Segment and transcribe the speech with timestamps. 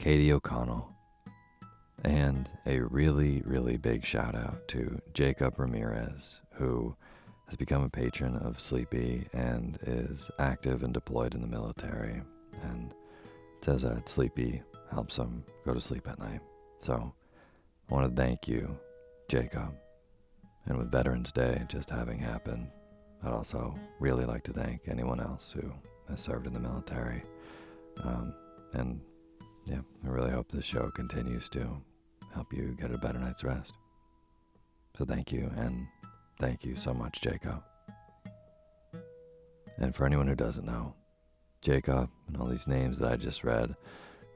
[0.00, 0.90] Katie O'Connell,
[2.04, 6.96] and a really, really big shout out to Jacob Ramirez, who
[7.44, 12.22] has become a patron of Sleepy and is active and deployed in the military,
[12.62, 12.94] and
[13.62, 16.40] says that Sleepy helps him go to sleep at night.
[16.80, 17.12] So
[17.90, 18.74] I want to thank you,
[19.28, 19.74] Jacob.
[20.64, 22.68] And with Veterans Day just having happened,
[23.22, 25.70] I'd also really like to thank anyone else who
[26.08, 27.22] has served in the military.
[28.02, 28.32] Um,
[28.72, 29.02] and
[29.70, 31.80] yeah, I really hope this show continues to
[32.34, 33.72] help you get a better night's rest.
[34.98, 35.86] So thank you, and
[36.40, 37.62] thank you so much, Jacob.
[39.78, 40.94] And for anyone who doesn't know,
[41.62, 43.76] Jacob and all these names that I just read,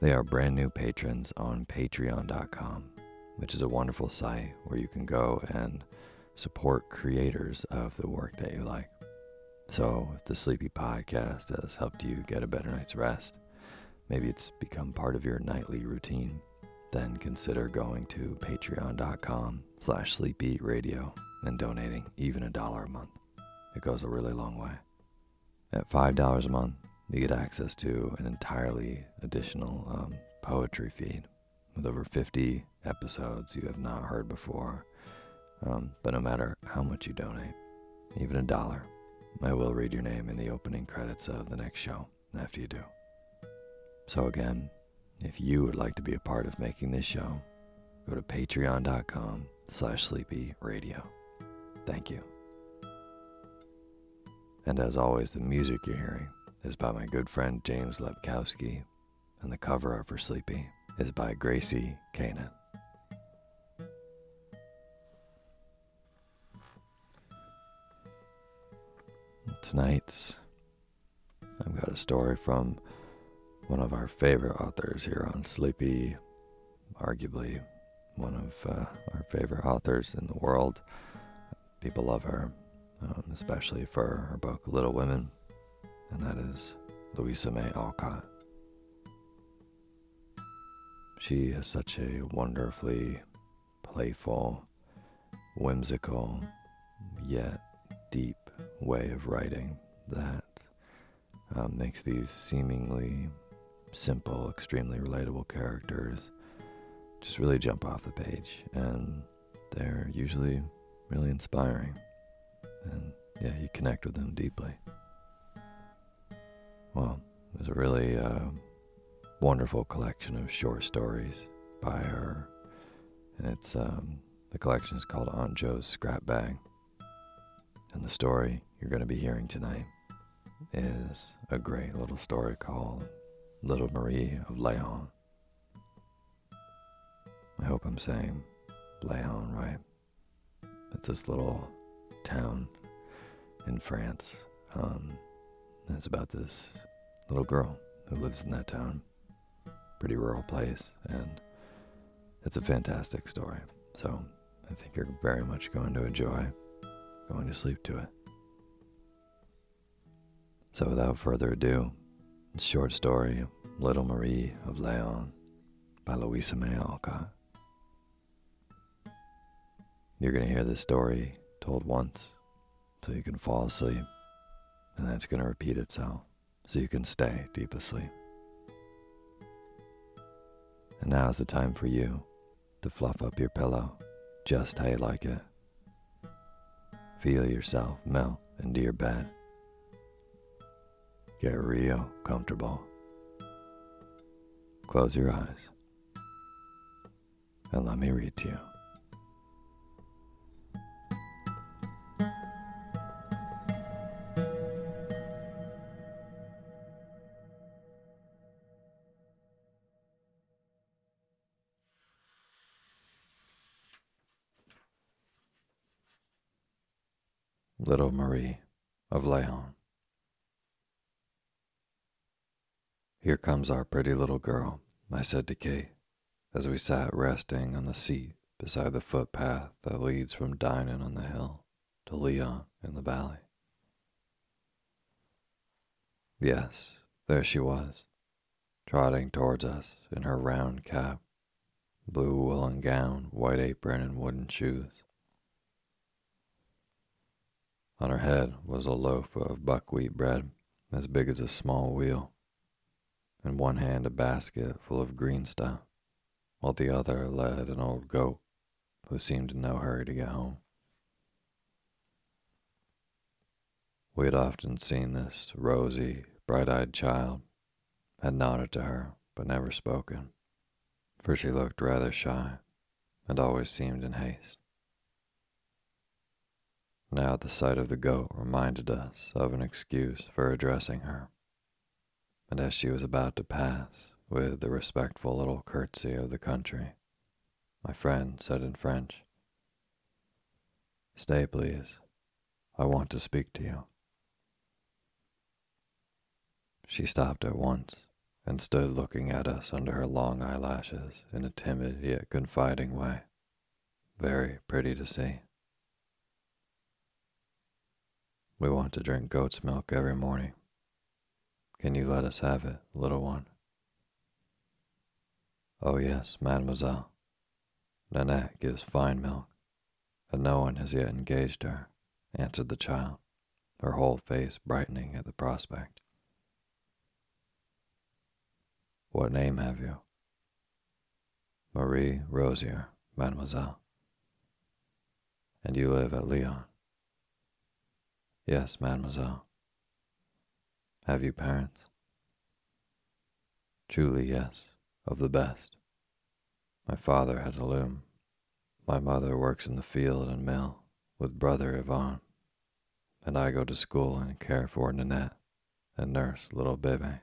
[0.01, 2.85] they are brand new patrons on patreon.com,
[3.35, 5.83] which is a wonderful site where you can go and
[6.35, 8.89] support creators of the work that you like.
[9.67, 13.39] So, if the Sleepy Podcast has helped you get a better night's rest,
[14.09, 16.41] maybe it's become part of your nightly routine,
[16.91, 21.11] then consider going to patreon.com slash sleepyradio
[21.43, 23.09] and donating even a dollar a month.
[23.75, 24.71] It goes a really long way.
[25.73, 26.75] At $5 a month,
[27.09, 31.23] you get access to an entirely additional um, poetry feed
[31.75, 34.85] with over 50 episodes you have not heard before.
[35.65, 37.53] Um, but no matter how much you donate,
[38.19, 38.83] even a dollar,
[39.41, 42.67] I will read your name in the opening credits of the next show after you
[42.67, 42.83] do.
[44.07, 44.69] So again,
[45.23, 47.41] if you would like to be a part of making this show,
[48.07, 51.03] go to patreon.com slash sleepy radio.
[51.85, 52.23] Thank you.
[54.65, 56.27] And as always, the music you're hearing
[56.63, 58.83] is by my good friend James Lepkowski,
[59.41, 60.67] and the cover art for Sleepy
[60.97, 62.49] is by Gracie Kanan.
[69.61, 70.35] Tonight,
[71.63, 72.79] I've got a story from
[73.67, 76.15] one of our favorite authors here on Sleepy,
[77.01, 77.61] arguably
[78.15, 80.81] one of uh, our favorite authors in the world.
[81.81, 82.51] People love her,
[83.01, 85.29] um, especially for her book Little Women,
[86.11, 86.73] and that is
[87.15, 88.25] Louisa May Alcott.
[91.19, 93.19] She has such a wonderfully
[93.83, 94.63] playful,
[95.57, 96.39] whimsical,
[97.25, 97.61] yet
[98.11, 98.37] deep
[98.81, 99.77] way of writing
[100.09, 100.43] that
[101.55, 103.29] um, makes these seemingly
[103.95, 106.19] simple, extremely relatable characters
[107.21, 109.23] just really jump off the page, and
[109.71, 110.61] they're usually
[111.09, 111.97] really inspiring.
[112.83, 113.11] And
[113.41, 114.73] yeah, you connect with them deeply.
[116.93, 117.19] Well,
[117.53, 118.45] there's a really uh,
[119.41, 121.33] wonderful collection of short stories
[121.81, 122.47] by her,
[123.39, 124.19] and it's um,
[124.51, 126.57] the collection is called Aunt Jo's Scrap Bag.
[127.93, 129.85] And the story you're going to be hearing tonight
[130.73, 133.07] is a great little story called
[133.65, 135.07] Little Marie of Lehon.
[137.59, 138.43] I hope I'm saying
[139.03, 139.79] Lehon right.
[140.93, 141.67] It's this little
[142.23, 142.67] town
[143.65, 144.35] in France.
[144.75, 145.17] Um,
[145.89, 146.67] it's about this
[147.27, 147.75] little girl
[148.07, 149.01] who lives in that town.
[149.99, 151.41] Pretty rural place, and
[152.43, 153.61] it's a fantastic story.
[153.95, 154.23] So
[154.69, 156.45] I think you're very much going to enjoy
[157.31, 158.09] going to sleep to it.
[160.71, 161.91] So without further ado,
[162.57, 163.45] short story
[163.77, 165.31] Little Marie of Lehon
[166.05, 167.29] by Louisa May Alcott.
[170.17, 172.29] You're going to hear this story told once
[173.05, 174.01] so you can fall asleep,
[174.95, 176.21] and then it's going to repeat itself
[176.65, 178.09] so you can stay deep asleep.
[181.01, 182.23] And now is the time for you
[182.81, 183.97] to fluff up your pillow
[184.45, 185.39] just how you like it.
[187.19, 189.27] Feel yourself melt into your bed.
[191.41, 192.81] Get real comfortable.
[194.87, 195.69] Close your eyes
[197.73, 198.57] and let me read to you.
[217.77, 218.59] Little Marie
[219.11, 219.74] of Lehon.
[223.25, 224.81] Here comes our pretty little girl,
[225.11, 225.87] I said to Kate,
[226.53, 231.15] as we sat resting on the seat beside the footpath that leads from Dinan on
[231.15, 231.63] the hill
[232.05, 233.37] to Lehon in the valley.
[236.39, 238.05] Yes, there she was,
[238.85, 241.19] trotting towards us in her round cap,
[242.07, 245.01] blue woolen gown, white apron, and wooden shoes.
[247.99, 250.51] On her head was a loaf of buckwheat bread
[250.91, 252.31] as big as a small wheel.
[253.45, 255.81] In one hand, a basket full of green stuff,
[256.61, 258.39] while the other led an old goat
[259.07, 260.57] who seemed in no hurry to get home.
[264.15, 267.41] We had often seen this rosy, bright eyed child,
[268.19, 270.29] had nodded to her, but never spoken,
[271.21, 272.57] for she looked rather shy
[273.27, 274.57] and always seemed in haste.
[277.11, 281.29] Now the sight of the goat reminded us of an excuse for addressing her.
[282.49, 286.93] And as she was about to pass, with the respectful little curtsy of the country,
[287.85, 289.23] my friend said in French,
[291.15, 291.99] Stay, please.
[292.77, 293.83] I want to speak to you.
[296.87, 297.95] She stopped at once
[298.45, 303.21] and stood looking at us under her long eyelashes in a timid yet confiding way.
[304.19, 305.39] Very pretty to see.
[308.59, 310.53] We want to drink goat's milk every morning.
[311.85, 313.45] Can you let us have it, little one?
[315.83, 317.11] Oh, yes, mademoiselle.
[318.09, 319.45] Nanette gives fine milk,
[320.31, 321.89] but no one has yet engaged her,
[322.33, 323.17] answered the child,
[323.81, 326.01] her whole face brightening at the prospect.
[329.11, 329.97] What name have you?
[331.71, 333.77] Marie Rosier, mademoiselle.
[335.63, 336.63] And you live at Lehon.
[338.47, 339.44] Yes, mademoiselle.
[341.05, 341.81] Have you parents?
[343.87, 344.69] Truly, yes,
[345.05, 345.77] of the best.
[346.87, 348.01] My father has a loom.
[348.87, 350.79] My mother works in the field and mill
[351.19, 352.21] with brother Yvon,
[353.23, 355.37] and I go to school and care for Nanette
[355.95, 357.19] and nurse little Bebe.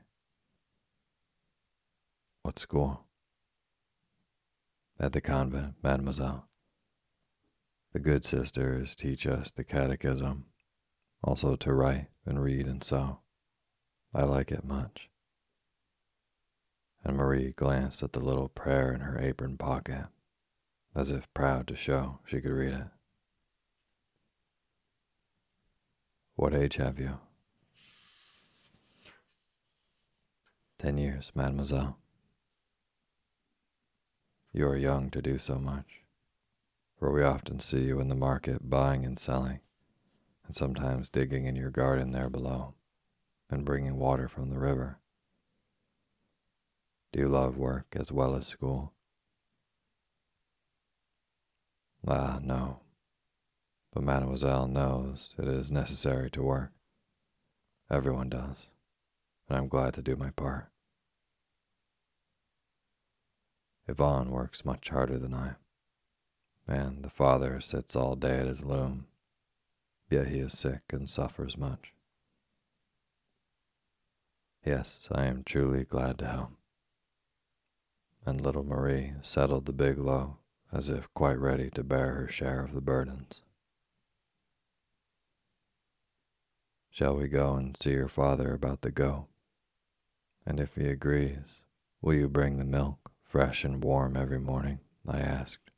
[2.43, 3.07] What school?
[5.01, 6.49] At the convent, mademoiselle.
[7.93, 10.45] The good sisters teach us the catechism
[11.25, 13.22] also to write and read and sew.
[14.15, 15.09] I like it much.
[17.05, 20.07] And Marie glanced at the little prayer in her apron pocket,
[20.95, 22.87] as if proud to show she could read it.
[26.37, 27.19] What age have you?
[30.79, 31.97] Ten years, mademoiselle.
[34.53, 36.03] You are young to do so much,
[36.99, 39.61] for we often see you in the market buying and selling
[40.47, 42.75] and sometimes digging in your garden there below
[43.53, 44.97] and bringing water from the river.
[47.13, 48.95] Do you love work as well as school?
[52.09, 52.81] Ah, no.
[53.93, 56.73] But Mademoiselle knows it is necessary to work.
[57.91, 58.69] Everyone does,
[59.49, 60.71] and I'm glad to do my part.
[63.87, 65.57] Yvon works much harder than I,
[66.67, 69.09] and the father sits all day at his loom,
[70.09, 71.93] yet he is sick and suffers much.
[74.65, 76.53] Yes, I am truly glad to help.
[78.25, 80.37] And little Marie settled the big loaf
[80.73, 83.43] as if quite ready to bear her share of the burdens.
[86.91, 89.27] Shall we go and see your father about the goat?
[90.47, 91.63] And if he agrees,
[92.01, 94.79] will you bring the milk fresh and warm every morning?
[95.09, 95.71] I asked,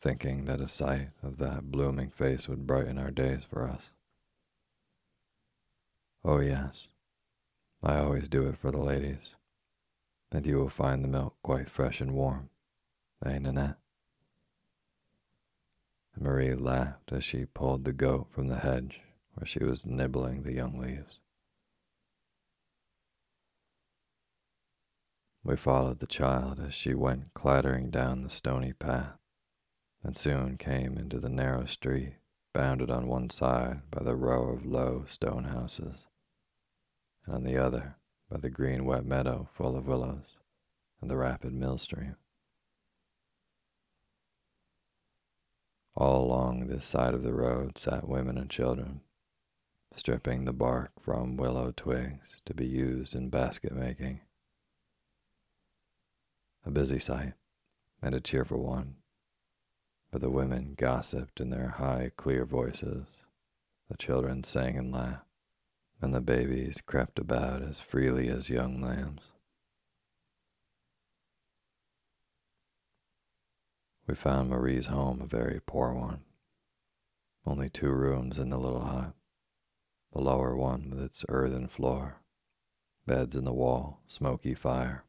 [0.00, 3.90] thinking that a sight of that blooming face would brighten our days for us.
[6.24, 6.88] Oh, yes,
[7.82, 9.34] I always do it for the ladies,
[10.30, 12.50] and you will find the milk quite fresh and warm,
[13.24, 13.78] eh, Nanette?
[16.16, 19.00] Marie laughed as she pulled the goat from the hedge
[19.34, 21.18] where she was nibbling the young leaves.
[25.42, 29.18] We followed the child as she went clattering down the stony path,
[30.04, 32.14] and soon came into the narrow street
[32.52, 36.06] bounded on one side by the row of low stone houses,
[37.26, 37.96] and on the other
[38.30, 40.38] by the green wet meadow full of willows
[41.00, 42.16] and the rapid mill stream.
[45.94, 49.02] All along this side of the road sat women and children,
[49.94, 54.20] stripping the bark from willow twigs to be used in basket making.
[56.64, 57.34] A busy sight
[58.00, 58.96] and a cheerful one,
[60.10, 63.06] for the women gossiped in their high, clear voices,
[63.90, 65.26] the children sang and laughed,
[66.02, 69.22] and the babies crept about as freely as young lambs.
[74.08, 76.22] We found Marie's home a very poor one.
[77.46, 79.14] Only two rooms in the little hut
[80.12, 82.20] the lower one with its earthen floor,
[83.06, 85.04] beds in the wall, smoky fire,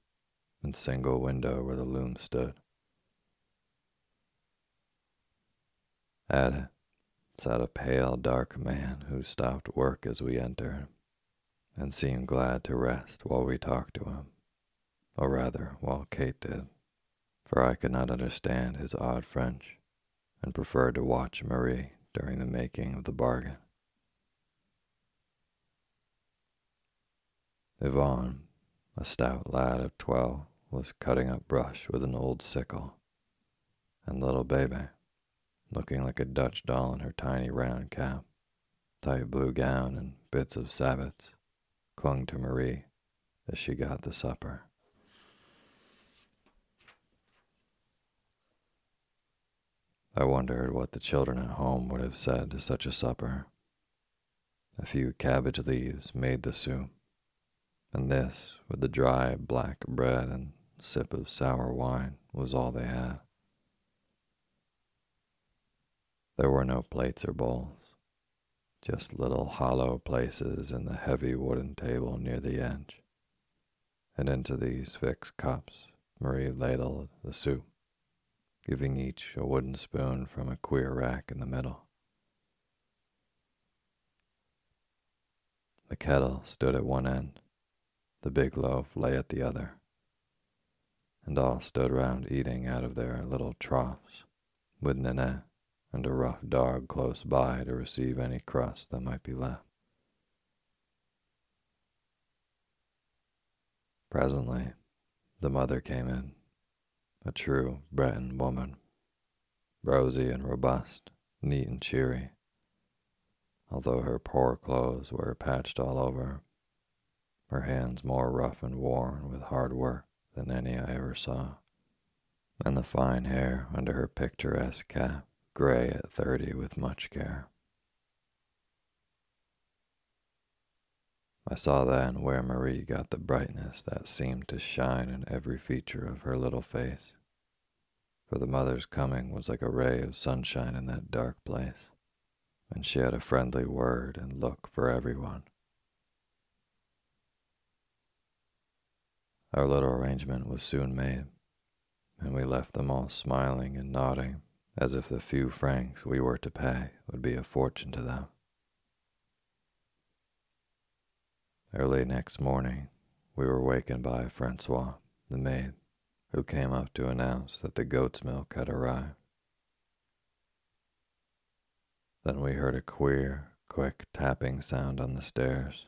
[0.64, 2.54] and single window where the loom stood.
[6.30, 6.73] At it
[7.38, 10.88] sat a pale, dark man who stopped work as we entered
[11.75, 14.28] and seemed glad to rest while we talked to him,
[15.18, 16.68] or rather, while Kate did,
[17.46, 19.78] for I could not understand his odd French
[20.42, 23.58] and preferred to watch Marie during the making of the bargain.
[27.82, 28.42] Yvon,
[28.96, 32.98] a stout lad of twelve, was cutting up brush with an old sickle,
[34.06, 34.90] and little Bebe,
[35.75, 38.24] looking like a Dutch doll in her tiny round cap,
[39.01, 41.32] tight blue gown, and bits of sabots,
[41.96, 42.86] clung to Marie
[43.51, 44.63] as she got the supper.
[50.15, 53.48] I wondered what the children at home would have said to such a supper.
[54.77, 56.89] A few cabbage leaves made the soup
[57.94, 62.86] and this, with the dry black bread and sip of sour wine, was all they
[62.86, 63.20] had.
[66.36, 67.94] There were no plates or bowls,
[68.82, 73.04] just little hollow places in the heavy wooden table near the edge,
[74.18, 75.88] and into these fixed cups
[76.20, 77.66] Marie ladled the soup,
[78.66, 81.86] giving each a wooden spoon from a queer rack in the middle.
[85.90, 87.42] The kettle stood at one end,
[88.24, 89.75] the big loaf lay at the other,
[91.25, 94.24] and all stood round eating out of their little troughs,
[94.82, 95.44] with Nanette
[95.94, 99.64] and a rough dog close by to receive any crust that might be left.
[104.10, 104.74] Presently,
[105.40, 106.34] the mother came in,
[107.26, 108.78] a true Breton woman,
[109.84, 112.32] rosy and robust, neat and cheery,
[113.72, 116.42] although her poor clothes were patched all over
[117.50, 121.56] her hands more rough and worn with hard work than any I ever saw,
[122.66, 127.48] and the fine hair under her picturesque cap gray at thirty with much care.
[131.48, 136.05] I saw then where Marie got the brightness that seemed to shine in every feature
[136.05, 137.13] of her little face,
[138.27, 141.89] for the mother's coming was like a ray of sunshine in that dark place,
[142.74, 145.43] and she had a friendly word and look for everyone.
[149.53, 151.25] Our little arrangement was soon made,
[152.19, 154.41] and we left them all smiling and nodding
[154.77, 158.27] as if the few francs we were to pay would be a fortune to them.
[161.74, 162.89] Early next morning,
[163.36, 164.94] we were wakened by Francois,
[165.30, 165.74] the maid,
[166.32, 169.15] who came up to announce that the goat's milk had arrived.
[172.24, 175.88] Then we heard a queer, quick tapping sound on the stairs,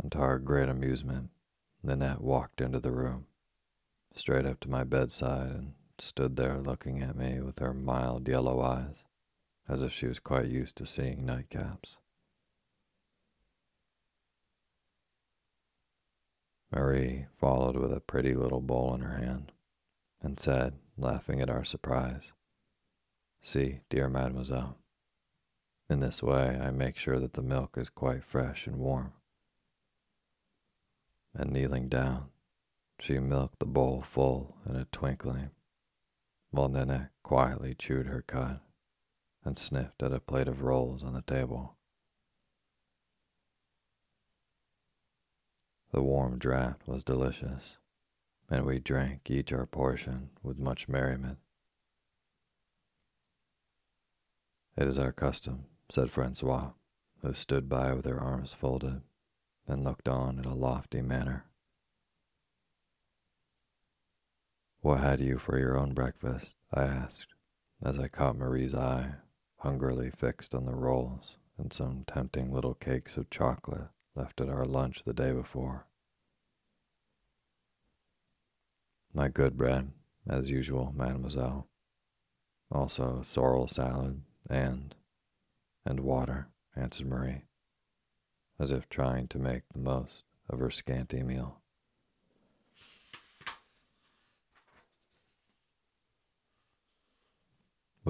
[0.00, 1.30] and to our great amusement,
[1.82, 3.26] Nanette walked into the room,
[4.12, 8.60] straight up to my bedside, and stood there looking at me with her mild yellow
[8.60, 9.04] eyes,
[9.68, 11.96] as if she was quite used to seeing nightcaps.
[16.72, 19.52] Marie followed with a pretty little bowl in her hand,
[20.22, 22.32] and said, laughing at our surprise,
[23.42, 24.76] See, dear mademoiselle,
[25.88, 29.14] in this way I make sure that the milk is quite fresh and warm.
[31.34, 32.28] And kneeling down,
[32.98, 35.50] she milked the bowl full in a twinkling,
[36.52, 38.60] Nanette quietly chewed her cud
[39.44, 41.76] and sniffed at a plate of rolls on the table.
[45.92, 47.78] The warm draught was delicious,
[48.48, 51.38] and we drank each our portion with much merriment.
[54.76, 56.70] It is our custom, said Francois,
[57.22, 59.02] who stood by with her arms folded
[59.66, 61.49] and looked on in a lofty manner.
[64.82, 66.56] What had you for your own breakfast?
[66.72, 67.34] I asked,
[67.82, 69.16] as I caught Marie's eye
[69.58, 74.64] hungrily fixed on the rolls and some tempting little cakes of chocolate left at our
[74.64, 75.86] lunch the day before.
[79.12, 79.92] My good bread,
[80.26, 81.68] as usual, mademoiselle.
[82.70, 84.94] Also sorrel salad and
[85.84, 87.42] and water, answered Marie,
[88.58, 91.59] as if trying to make the most of her scanty meal.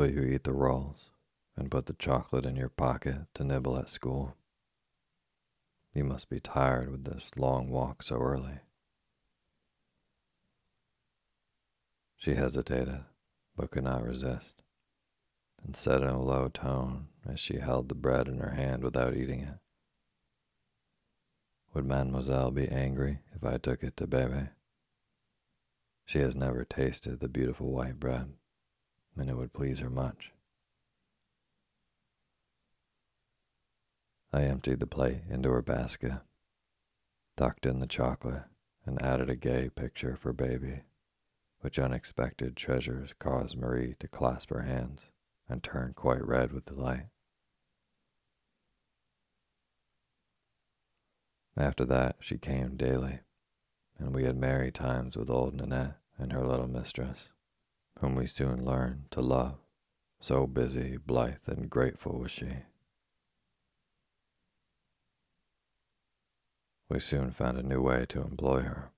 [0.00, 1.10] Will you eat the rolls
[1.58, 4.34] and put the chocolate in your pocket to nibble at school?
[5.92, 8.60] You must be tired with this long walk so early.
[12.16, 13.04] She hesitated,
[13.54, 14.62] but could not resist,
[15.62, 19.14] and said in a low tone as she held the bread in her hand without
[19.14, 19.58] eating it,
[21.74, 24.48] Would mademoiselle be angry if I took it to Bebe?
[26.06, 28.32] She has never tasted the beautiful white bread,
[29.16, 30.32] and it would please her much.
[34.32, 36.20] I emptied the plate into her basket,
[37.36, 38.44] tucked in the chocolate,
[38.86, 40.82] and added a gay picture for baby
[41.60, 45.08] which unexpected treasures caused Marie to clasp her hands
[45.48, 47.06] and turn quite red with delight.
[51.56, 53.20] After that, she came daily,
[53.98, 57.28] and we had merry times with old Nanette and her little mistress,
[58.00, 59.56] whom we soon learned to love,
[60.20, 62.48] so busy, blithe, and grateful was she.
[66.88, 68.90] We soon found a new way to employ her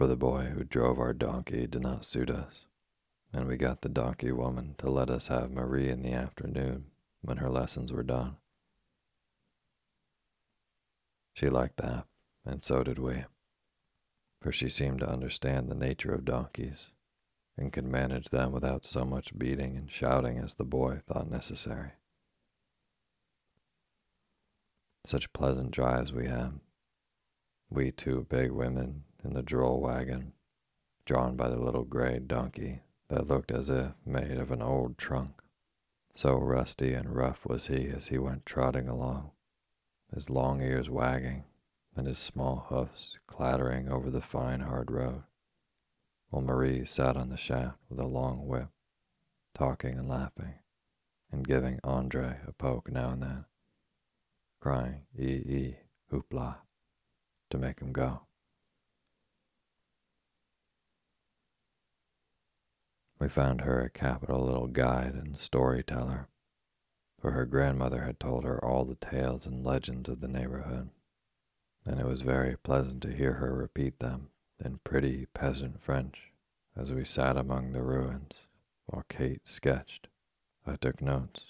[0.00, 2.64] for the boy who drove our donkey did not suit us,
[3.34, 6.86] and we got the donkey woman to let us have Marie in the afternoon
[7.20, 8.38] when her lessons were done.
[11.34, 12.06] She liked that,
[12.46, 13.24] and so did we,
[14.40, 16.92] for she seemed to understand the nature of donkeys
[17.60, 21.90] and could manage them without so much beating and shouting as the boy thought necessary.
[25.04, 26.58] Such pleasant drives we had,
[27.68, 30.32] we two big women in the droll wagon,
[31.04, 35.42] drawn by the little gray donkey that looked as if made of an old trunk.
[36.14, 39.32] So rusty and rough was he as he went trotting along,
[40.14, 41.44] his long ears wagging
[41.94, 45.24] and his small hoofs clattering over the fine hard road,
[46.30, 48.68] while Marie sat on the shaft with a long whip,
[49.52, 50.54] talking and laughing,
[51.30, 53.44] and giving Andre a poke now and then,
[54.60, 55.76] crying ee ee
[56.10, 56.58] hoopla
[57.50, 58.22] to make him go.
[63.18, 66.28] We found her a capital little guide and storyteller,
[67.20, 70.90] for her grandmother had told her all the tales and legends of the neighborhood,
[71.84, 74.30] and it was very pleasant to hear her repeat them
[74.64, 76.32] in pretty peasant French
[76.76, 78.32] as we sat among the ruins
[78.86, 80.08] while Kate sketched.
[80.66, 81.44] I took notes,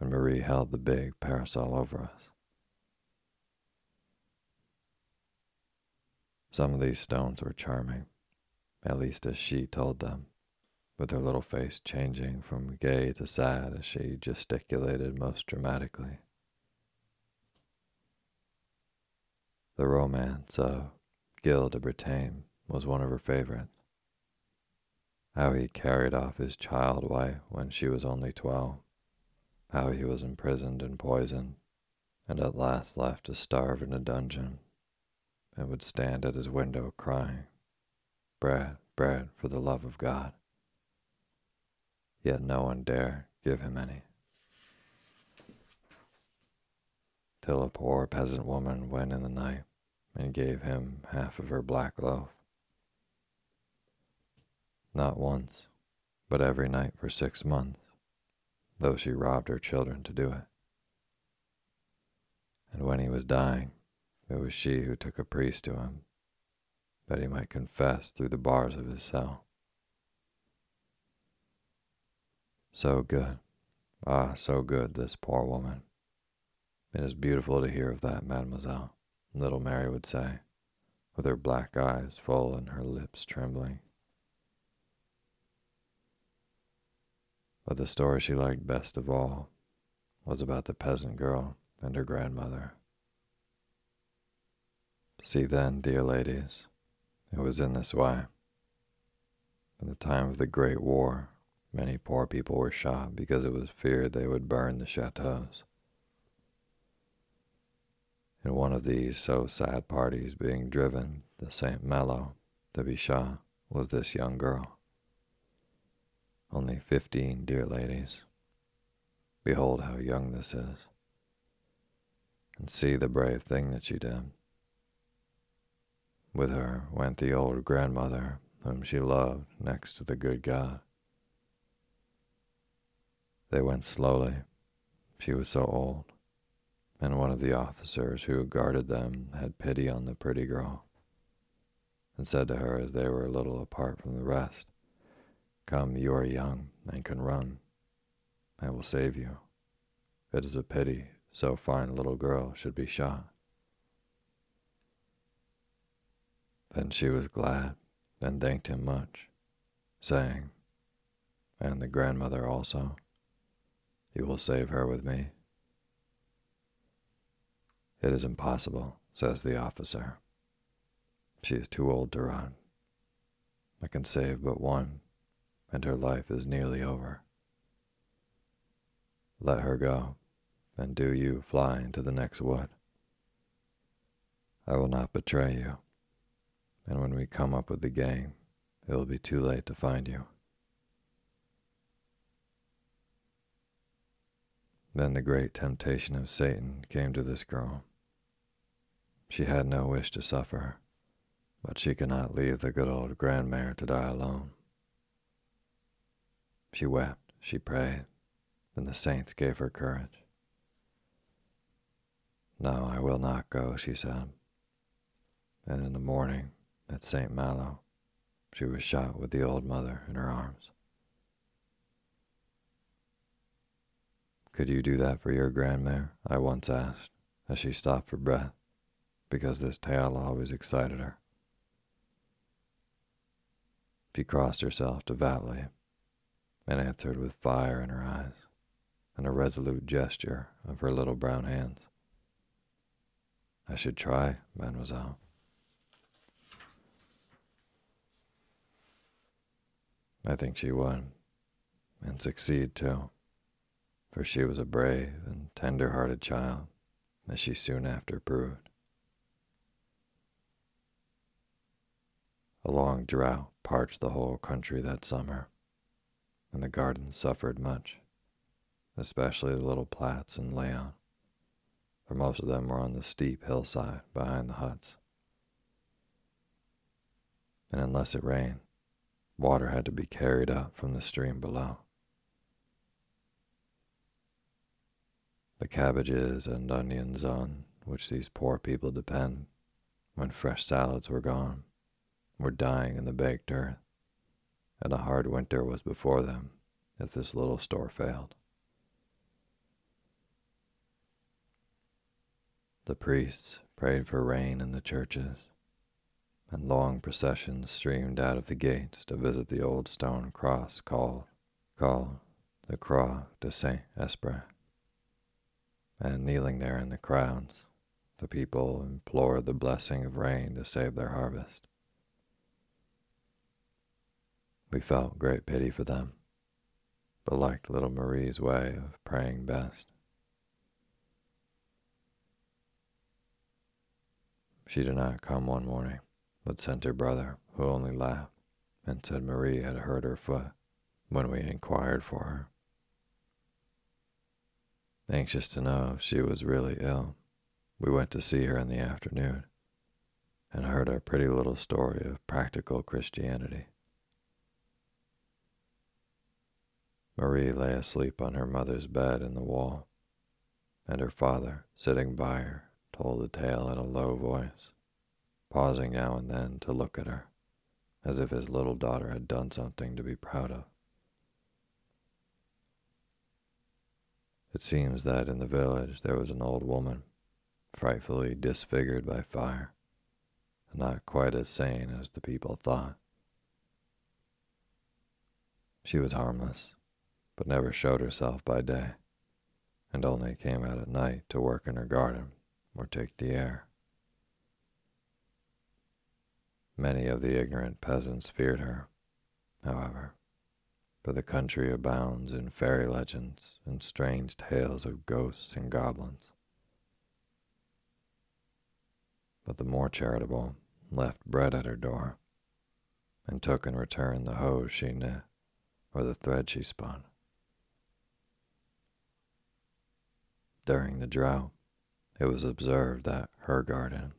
[0.00, 2.28] and Marie held the big parasol over us.
[6.50, 8.06] Some of these stones were charming,
[8.84, 10.26] at least as she told them
[10.98, 16.18] with her little face changing from gay to sad as she gesticulated most dramatically.
[19.76, 20.92] The romance of
[21.44, 23.82] Gilles de Bretagne was one of her favorites.
[25.34, 28.78] How he carried off his child wife when she was only twelve,
[29.68, 31.56] how he was imprisoned and poisoned,
[32.26, 34.60] and at last left to starve in a dungeon,
[35.54, 37.44] and would stand at his window crying,
[38.40, 40.32] Bread, bread, for the love of God
[42.22, 44.00] yet no one dare give him any.
[47.42, 49.64] till a poor peasant woman went in the night
[50.16, 52.28] and gave him half of her black loaf.
[54.94, 55.66] Not once,
[56.28, 57.80] but every night for six months,
[58.78, 60.44] though she robbed her children to do it.
[62.72, 63.72] And when he was dying,
[64.28, 66.00] it was she who took a priest to him,
[67.08, 69.44] that he might confess through the bars of his cell.
[72.72, 73.38] So good,
[74.06, 75.82] ah, so good, this poor woman.
[76.92, 78.93] It is beautiful to hear of that, mademoiselle,
[79.34, 80.38] little Mary would say,
[81.16, 83.80] with her black eyes full and her lips trembling.
[87.66, 89.48] But the story she liked best of all
[90.24, 92.74] was about the peasant girl and her grandmother.
[95.22, 96.66] See then, dear ladies,
[97.32, 98.24] it was in this way.
[99.80, 101.30] In the time of the Great War,
[101.72, 105.64] many poor people were shot because it was feared they would burn the chateaus.
[108.44, 111.82] In one of these so sad parties being driven the St.
[111.82, 112.34] Malo
[112.84, 113.38] be shot
[113.70, 114.78] was this young girl.
[116.52, 118.22] Only fifteen, dear ladies.
[119.44, 120.86] Behold how young this is.
[122.58, 124.30] And see the brave thing that she did.
[126.34, 130.80] With her went the old grandmother whom she loved next to the good God.
[133.50, 134.34] They went slowly.
[135.18, 136.04] She was so old,
[137.04, 140.86] and one of the officers who guarded them had pity on the pretty girl,
[142.16, 144.70] and said to her as they were a little apart from the rest,
[145.66, 147.58] Come, you are young and can run.
[148.58, 149.36] I will save you.
[150.32, 153.26] It is a pity so fine a little girl should be shot.
[156.72, 157.74] Then she was glad
[158.22, 159.28] and thanked him much,
[160.00, 160.50] saying,
[161.60, 162.96] And the grandmother also,
[164.14, 165.33] you will save her with me.
[168.04, 170.18] It is impossible, says the officer.
[171.42, 172.52] She is too old to run.
[173.82, 175.00] I can save but one
[175.72, 177.22] and her life is nearly over.
[179.40, 180.16] Let her go,
[180.76, 182.68] and do you fly into the next wood.
[184.68, 185.78] I will not betray you,
[186.86, 188.34] and when we come up with the gang,
[188.86, 190.26] it will be too late to find you.
[194.94, 197.82] Then the great temptation of Satan came to this girl.
[199.34, 200.76] She had no wish to suffer,
[201.60, 204.50] but she could not leave the good old grandmare to die alone.
[206.72, 208.04] She wept, she prayed,
[208.76, 210.22] and the saints gave her courage.
[212.60, 214.28] No, I will not go, she said.
[215.66, 216.52] And in the morning,
[216.88, 217.34] at St.
[217.34, 217.80] Malo,
[218.52, 220.70] she was shot with the old mother in her arms.
[224.52, 226.10] Could you do that for your grandmare?
[226.24, 227.10] I once asked,
[227.48, 228.52] as she stopped for breath,
[229.34, 231.18] because this tale always excited her.
[234.14, 235.64] She crossed herself devoutly
[236.68, 238.46] and answered with fire in her eyes
[239.16, 241.80] and a resolute gesture of her little brown hands.
[243.68, 245.18] I should try, mademoiselle.
[250.24, 251.06] I think she would,
[252.00, 253.10] and succeed too,
[254.12, 256.68] for she was a brave and tender hearted child,
[257.28, 258.68] as she soon after proved.
[262.64, 265.48] A long drought parched the whole country that summer
[266.54, 267.98] and the gardens suffered much,
[268.96, 270.92] especially the little Platts and Lehon,
[272.06, 274.96] for most of them were on the steep hillside behind the huts.
[277.72, 278.60] And unless it rained,
[279.36, 281.78] water had to be carried up from the stream below.
[285.58, 289.46] The cabbages and onions on which these poor people depend,
[290.14, 291.64] when fresh salads were gone,
[292.38, 293.84] were dying in the baked earth
[294.84, 296.50] and a hard winter was before them
[297.00, 298.34] if this little store failed.
[302.84, 305.38] The priests prayed for rain in the churches,
[306.50, 311.24] and long processions streamed out of the gates to visit the old stone cross called,
[311.78, 312.18] called
[312.68, 314.42] the Croix de Saint Esprit.
[315.98, 317.64] And kneeling there in the crowds,
[318.18, 321.66] the people implored the blessing of rain to save their harvest.
[324.74, 326.14] We felt great pity for them,
[327.24, 329.86] but liked little Marie's way of praying best.
[334.66, 336.00] She did not come one morning,
[336.44, 338.32] but sent her brother, who only laughed
[338.84, 340.50] and said Marie had hurt her foot
[341.08, 342.48] when we inquired for her.
[345.08, 347.14] Anxious to know if she was really ill,
[347.78, 349.44] we went to see her in the afternoon
[350.52, 353.66] and heard a pretty little story of practical Christianity.
[357.16, 359.86] Marie lay asleep on her mother's bed in the wall,
[360.88, 364.70] and her father, sitting by her, told the tale in a low voice,
[365.50, 367.26] pausing now and then to look at her,
[368.04, 370.64] as if his little daughter had done something to be proud of.
[374.52, 377.02] It seems that in the village there was an old woman,
[377.72, 379.72] frightfully disfigured by fire,
[380.70, 382.96] and not quite as sane as the people thought.
[385.84, 386.74] She was harmless,
[387.36, 388.92] but never showed herself by day,
[389.92, 392.32] and only came out at night to work in her garden
[392.76, 393.66] or take the air.
[396.76, 398.88] Many of the ignorant peasants feared her,
[399.64, 400.14] however,
[401.02, 406.30] for the country abounds in fairy legends and strange tales of ghosts and goblins.
[409.44, 410.56] But the more charitable
[410.90, 412.16] left bread at her door
[413.26, 415.22] and took in return the hose she knit
[415.92, 417.04] or the thread she spun.
[420.66, 421.50] During the drought,
[422.18, 424.14] it was observed that her garden,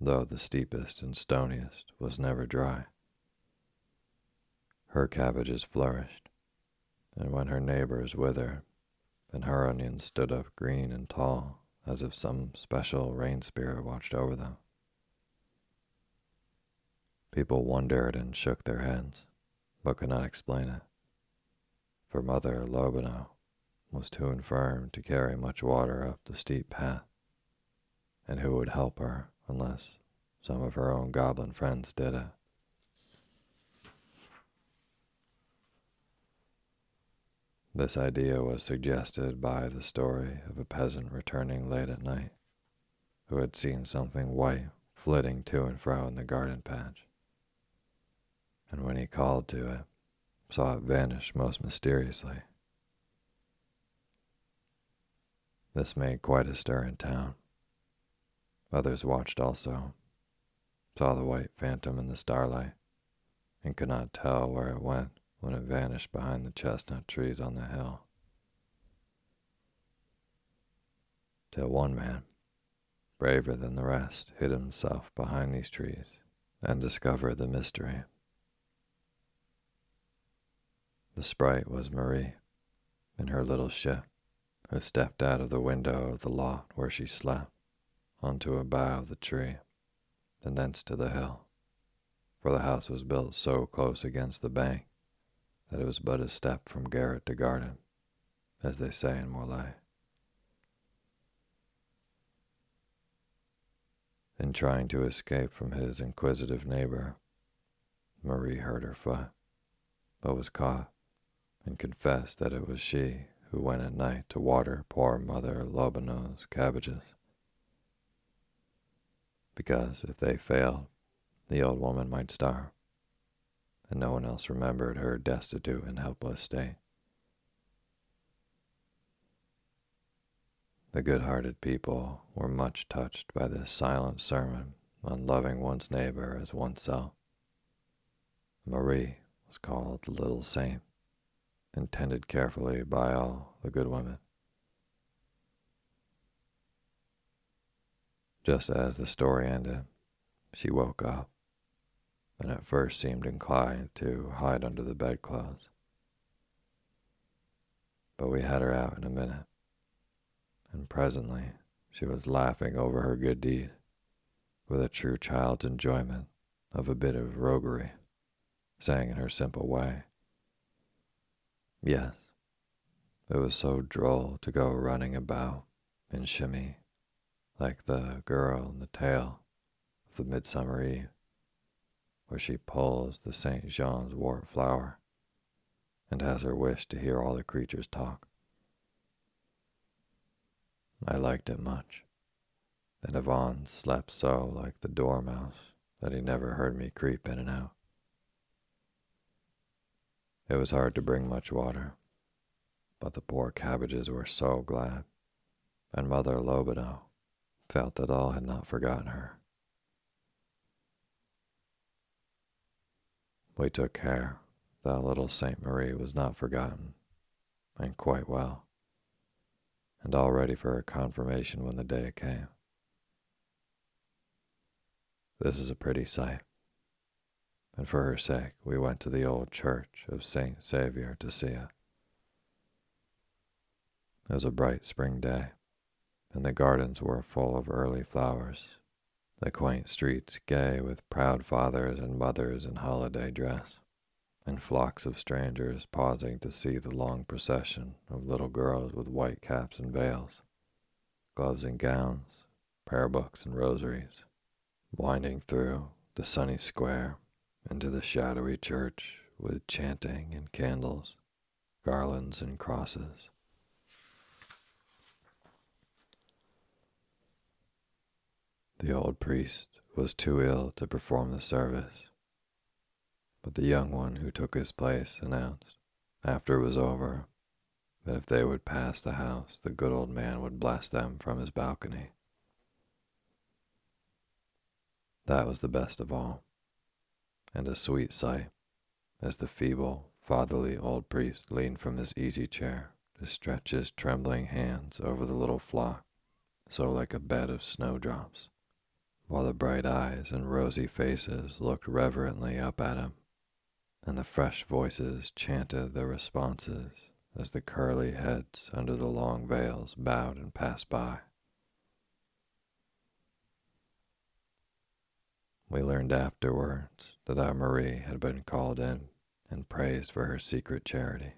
[0.00, 2.86] though the steepest and stoniest, was never dry.
[4.88, 6.30] Her cabbages flourished,
[7.14, 8.62] and when her neighbors withered,
[9.30, 14.14] then her onions stood up green and tall, as if some special rain spirit watched
[14.14, 14.56] over them.
[17.32, 19.26] People wondered and shook their heads,
[19.84, 20.82] but could not explain it.
[22.08, 23.26] For Mother Lobenow
[23.90, 27.04] was too infirm to carry much water up the steep path,
[28.26, 29.98] and who would help her unless
[30.42, 32.26] some of her own goblin friends did it?
[37.74, 42.30] This idea was suggested by the story of a peasant returning late at night
[43.28, 47.06] who had seen something white flitting to and fro in the garden patch.
[48.70, 49.80] And when he called to it,
[50.48, 52.38] saw it vanish most mysteriously.
[55.76, 57.34] This made quite a stir in town.
[58.72, 59.92] Others watched also,
[60.96, 62.72] saw the white phantom in the starlight,
[63.62, 67.56] and could not tell where it went when it vanished behind the chestnut trees on
[67.56, 68.00] the hill.
[71.52, 72.22] Till one man,
[73.18, 76.14] braver than the rest, hid himself behind these trees
[76.62, 78.04] and discovered the mystery.
[81.14, 82.32] The sprite was Marie
[83.18, 84.04] in her little ship
[84.70, 87.50] who stepped out of the window of the lot where she slept
[88.22, 89.56] onto a bough of the tree,
[90.42, 91.44] and thence to the hill,
[92.40, 94.86] for the house was built so close against the bank
[95.70, 97.78] that it was but a step from garret to garden,
[98.62, 99.74] as they say in Morlaix.
[104.38, 107.16] In trying to escape from his inquisitive neighbor,
[108.22, 109.28] Marie hurt her foot,
[110.20, 110.90] but was caught
[111.64, 116.46] and confessed that it was she who went at night to water poor Mother Lobenow's
[116.50, 117.02] cabbages.
[119.54, 120.86] Because if they failed,
[121.48, 122.70] the old woman might starve,
[123.88, 126.76] and no one else remembered her destitute and helpless state.
[130.92, 136.38] The good hearted people were much touched by this silent sermon on loving one's neighbor
[136.40, 137.12] as oneself.
[138.64, 140.82] Marie was called Little Saint
[141.76, 144.18] intended carefully by all the good women.
[148.42, 149.84] Just as the story ended,
[150.54, 151.28] she woke up
[152.38, 155.70] and at first seemed inclined to hide under the bedclothes.
[158.16, 159.44] But we had her out in a minute,
[160.72, 161.52] and presently
[161.90, 163.70] she was laughing over her good deed
[164.68, 166.26] with a true child's enjoyment
[166.72, 167.92] of a bit of roguery,
[168.78, 170.04] saying in her simple way,
[171.82, 172.16] Yes,
[173.28, 175.64] it was so droll to go running about
[176.10, 176.78] and shimmy
[177.58, 179.40] like the girl in the tale
[180.08, 181.08] of the Midsummer Eve,
[182.28, 183.68] where she pulls the St.
[183.68, 184.98] Jean's wort flower
[186.10, 188.28] and has her wish to hear all the creatures talk.
[191.06, 192.04] I liked it much,
[193.02, 197.50] and Yvon slept so like the dormouse that he never heard me creep in and
[197.50, 197.75] out.
[200.48, 201.94] It was hard to bring much water,
[203.00, 205.04] but the poor cabbages were so glad,
[205.92, 207.00] and Mother Lobenow
[207.68, 209.38] felt that all had not forgotten her.
[213.58, 214.38] We took care
[214.82, 216.94] that little Saint Marie was not forgotten,
[217.78, 218.66] and quite well,
[220.02, 222.48] and all ready for her confirmation when the day came.
[225.40, 226.40] this is a pretty sight.
[227.76, 230.64] And for her sake, we went to the old church of St.
[230.64, 231.68] Sauveur to see it.
[234.28, 235.48] It was a bright spring day,
[236.32, 238.66] and the gardens were full of early flowers,
[239.40, 243.78] the quaint streets gay with proud fathers and mothers in holiday dress,
[244.46, 249.42] and flocks of strangers pausing to see the long procession of little girls with white
[249.42, 250.42] caps and veils,
[251.34, 252.46] gloves and gowns,
[252.86, 254.24] prayer books and rosaries,
[254.96, 257.16] winding through the sunny square
[257.70, 261.16] into the shadowy church with chanting and candles,
[261.84, 263.28] garlands and crosses.
[268.78, 272.04] The old priest was too ill to perform the service,
[273.42, 275.78] but the young one who took his place announced,
[276.24, 277.26] after it was over,
[278.04, 281.40] that if they would pass the house, the good old man would bless them from
[281.40, 282.10] his balcony.
[285.26, 286.44] That was the best of all,
[287.56, 288.50] and a sweet sight
[289.22, 294.46] as the feeble, fatherly old priest leaned from his easy chair to stretch his trembling
[294.46, 296.04] hands over the little flock,
[296.68, 298.50] so like a bed of snowdrops
[299.28, 303.14] while the bright eyes and rosy faces looked reverently up at him,
[304.04, 306.92] and the fresh voices chanted their responses
[307.34, 311.18] as the curly heads under the long veils bowed and passed by.
[315.68, 319.08] We learned afterwards that our Marie had been called in
[319.50, 321.34] and praised for her secret charity.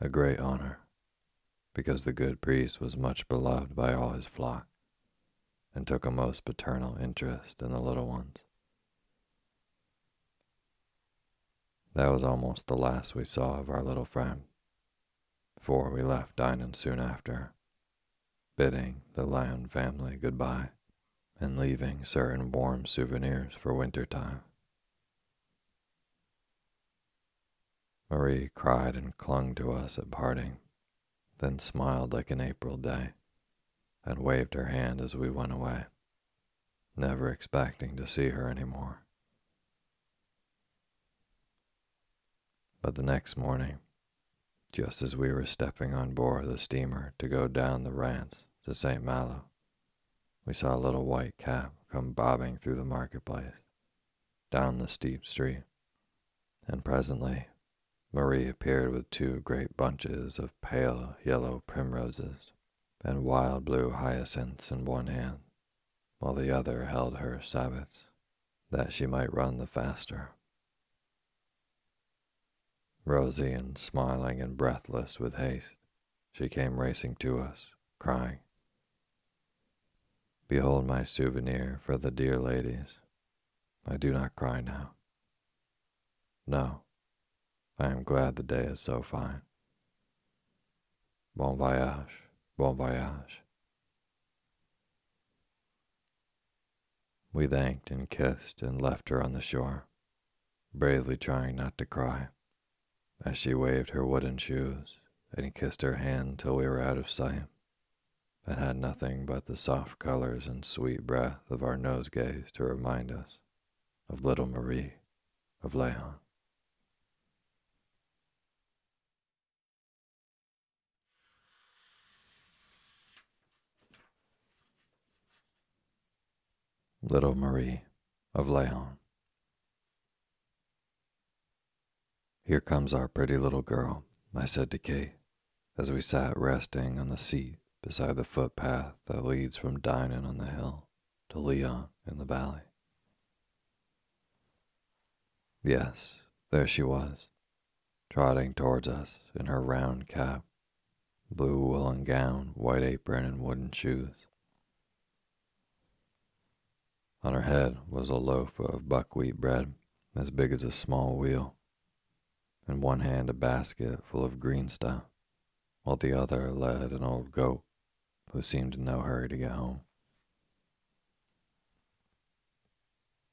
[0.00, 0.80] A great honor,
[1.72, 4.66] because the good priest was much beloved by all his flock
[5.74, 8.36] and took a most paternal interest in the little ones.
[11.94, 14.42] That was almost the last we saw of our little friend,
[15.58, 17.52] for we left Dinan soon after,
[18.58, 20.70] bidding the Lehon family goodbye
[21.44, 24.40] and leaving certain warm souvenirs for winter time.
[28.10, 30.56] Marie cried and clung to us at parting,
[31.38, 33.10] then smiled like an April day
[34.04, 35.84] and waved her hand as we went away,
[36.96, 39.02] never expecting to see her any more.
[42.80, 43.80] But the next morning,
[44.72, 48.74] just as we were stepping on board the steamer to go down the Rance to
[48.74, 49.04] St.
[49.04, 49.44] Malo,
[50.46, 53.54] we saw a little white cap come bobbing through the marketplace,
[54.50, 55.62] down the steep street,
[56.66, 57.46] and presently
[58.12, 62.52] Marie appeared with two great bunches of pale yellow primroses
[63.02, 65.40] and wild blue hyacinths in one hand,
[66.20, 68.04] while the other held her sabots,
[68.70, 70.30] that she might run the faster.
[73.04, 75.76] Rosy and smiling and breathless with haste,
[76.32, 78.38] she came racing to us, crying,
[80.48, 82.98] Behold my souvenir for the dear ladies.
[83.86, 84.90] I do not cry now.
[86.46, 86.82] No,
[87.78, 89.42] I am glad the day is so fine.
[91.34, 92.22] Bon voyage.
[92.56, 93.42] Bon voyage.
[97.32, 99.86] We thanked and kissed and left her on the shore,
[100.72, 102.28] bravely trying not to cry,
[103.24, 104.98] as she waved her wooden shoes
[105.32, 107.42] and kissed her hand till we were out of sight,
[108.46, 113.10] and had nothing but the soft colors and sweet breath of our nosegays to remind
[113.10, 113.38] us
[114.08, 114.94] of little Marie
[115.62, 116.14] of Lehon.
[127.06, 127.82] little Marie
[128.34, 128.96] of Lehon.
[132.44, 134.04] Here comes our pretty little girl,
[134.34, 135.12] I said to Kate,
[135.78, 140.38] as we sat resting on the seat beside the footpath that leads from Dinan on
[140.38, 140.88] the hill
[141.28, 142.62] to Lehon in the valley.
[145.62, 146.14] Yes,
[146.50, 147.28] there she was,
[148.08, 150.44] trotting towards us in her round cap,
[151.30, 154.28] blue woolen gown, white apron, and wooden shoes.
[157.22, 159.74] On her head was a loaf of buckwheat bread
[160.16, 161.54] as big as a small wheel.
[162.66, 165.02] In one hand a basket full of green stuff,
[165.82, 167.62] while the other led an old goat
[168.34, 169.80] who seemed in no hurry to get home.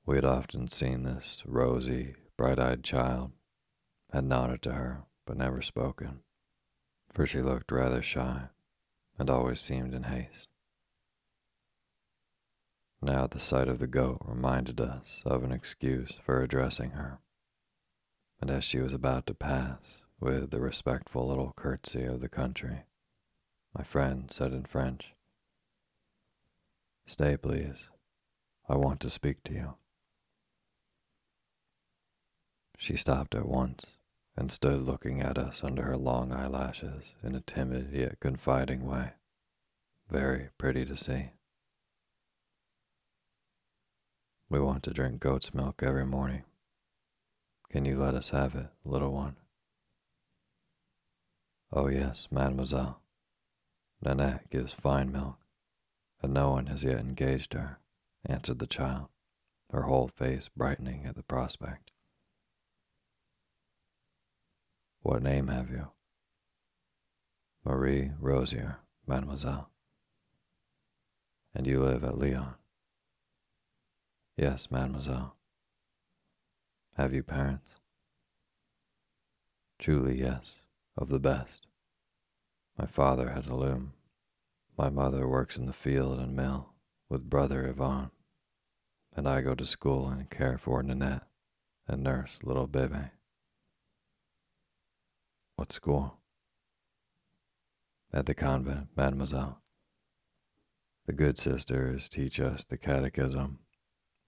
[0.05, 3.31] We had often seen this rosy, bright eyed child,
[4.13, 6.19] had nodded to her, but never spoken,
[7.11, 8.49] for she looked rather shy
[9.17, 10.49] and always seemed in haste.
[13.01, 17.17] Now the sight of the goat reminded us of an excuse for addressing her.
[18.39, 22.83] And as she was about to pass, with the respectful little curtsy of the country,
[23.77, 25.13] my friend said in French,
[27.05, 27.89] Stay, please.
[28.69, 29.73] I want to speak to you.
[32.77, 33.85] She stopped at once
[34.37, 39.11] and stood looking at us under her long eyelashes in a timid yet confiding way.
[40.09, 41.31] Very pretty to see.
[44.49, 46.43] We want to drink goat's milk every morning.
[47.69, 49.37] Can you let us have it, little one?
[51.71, 53.00] Oh, yes, mademoiselle.
[54.03, 55.37] Nanette gives fine milk,
[56.19, 57.79] but no one has yet engaged her,
[58.25, 59.09] answered the child,
[59.71, 61.91] her whole face brightening at the prospect.
[65.01, 65.89] What name have you?
[67.63, 69.69] Marie Rosier, mademoiselle.
[71.53, 72.55] And you live at Lehon?
[74.35, 75.35] Yes, mademoiselle.
[76.97, 77.69] Have you parents?
[79.77, 80.59] Truly, yes,
[80.97, 81.67] of the best.
[82.77, 83.93] My father has a loom.
[84.77, 86.73] My mother works in the field and mill
[87.09, 88.11] with brother Yvon,
[89.15, 91.27] and I go to school and care for Nanette
[91.87, 93.11] and nurse little Bebe.
[95.55, 96.17] What school?
[98.13, 99.61] At the convent, mademoiselle.
[101.05, 103.59] The good sisters teach us the catechism,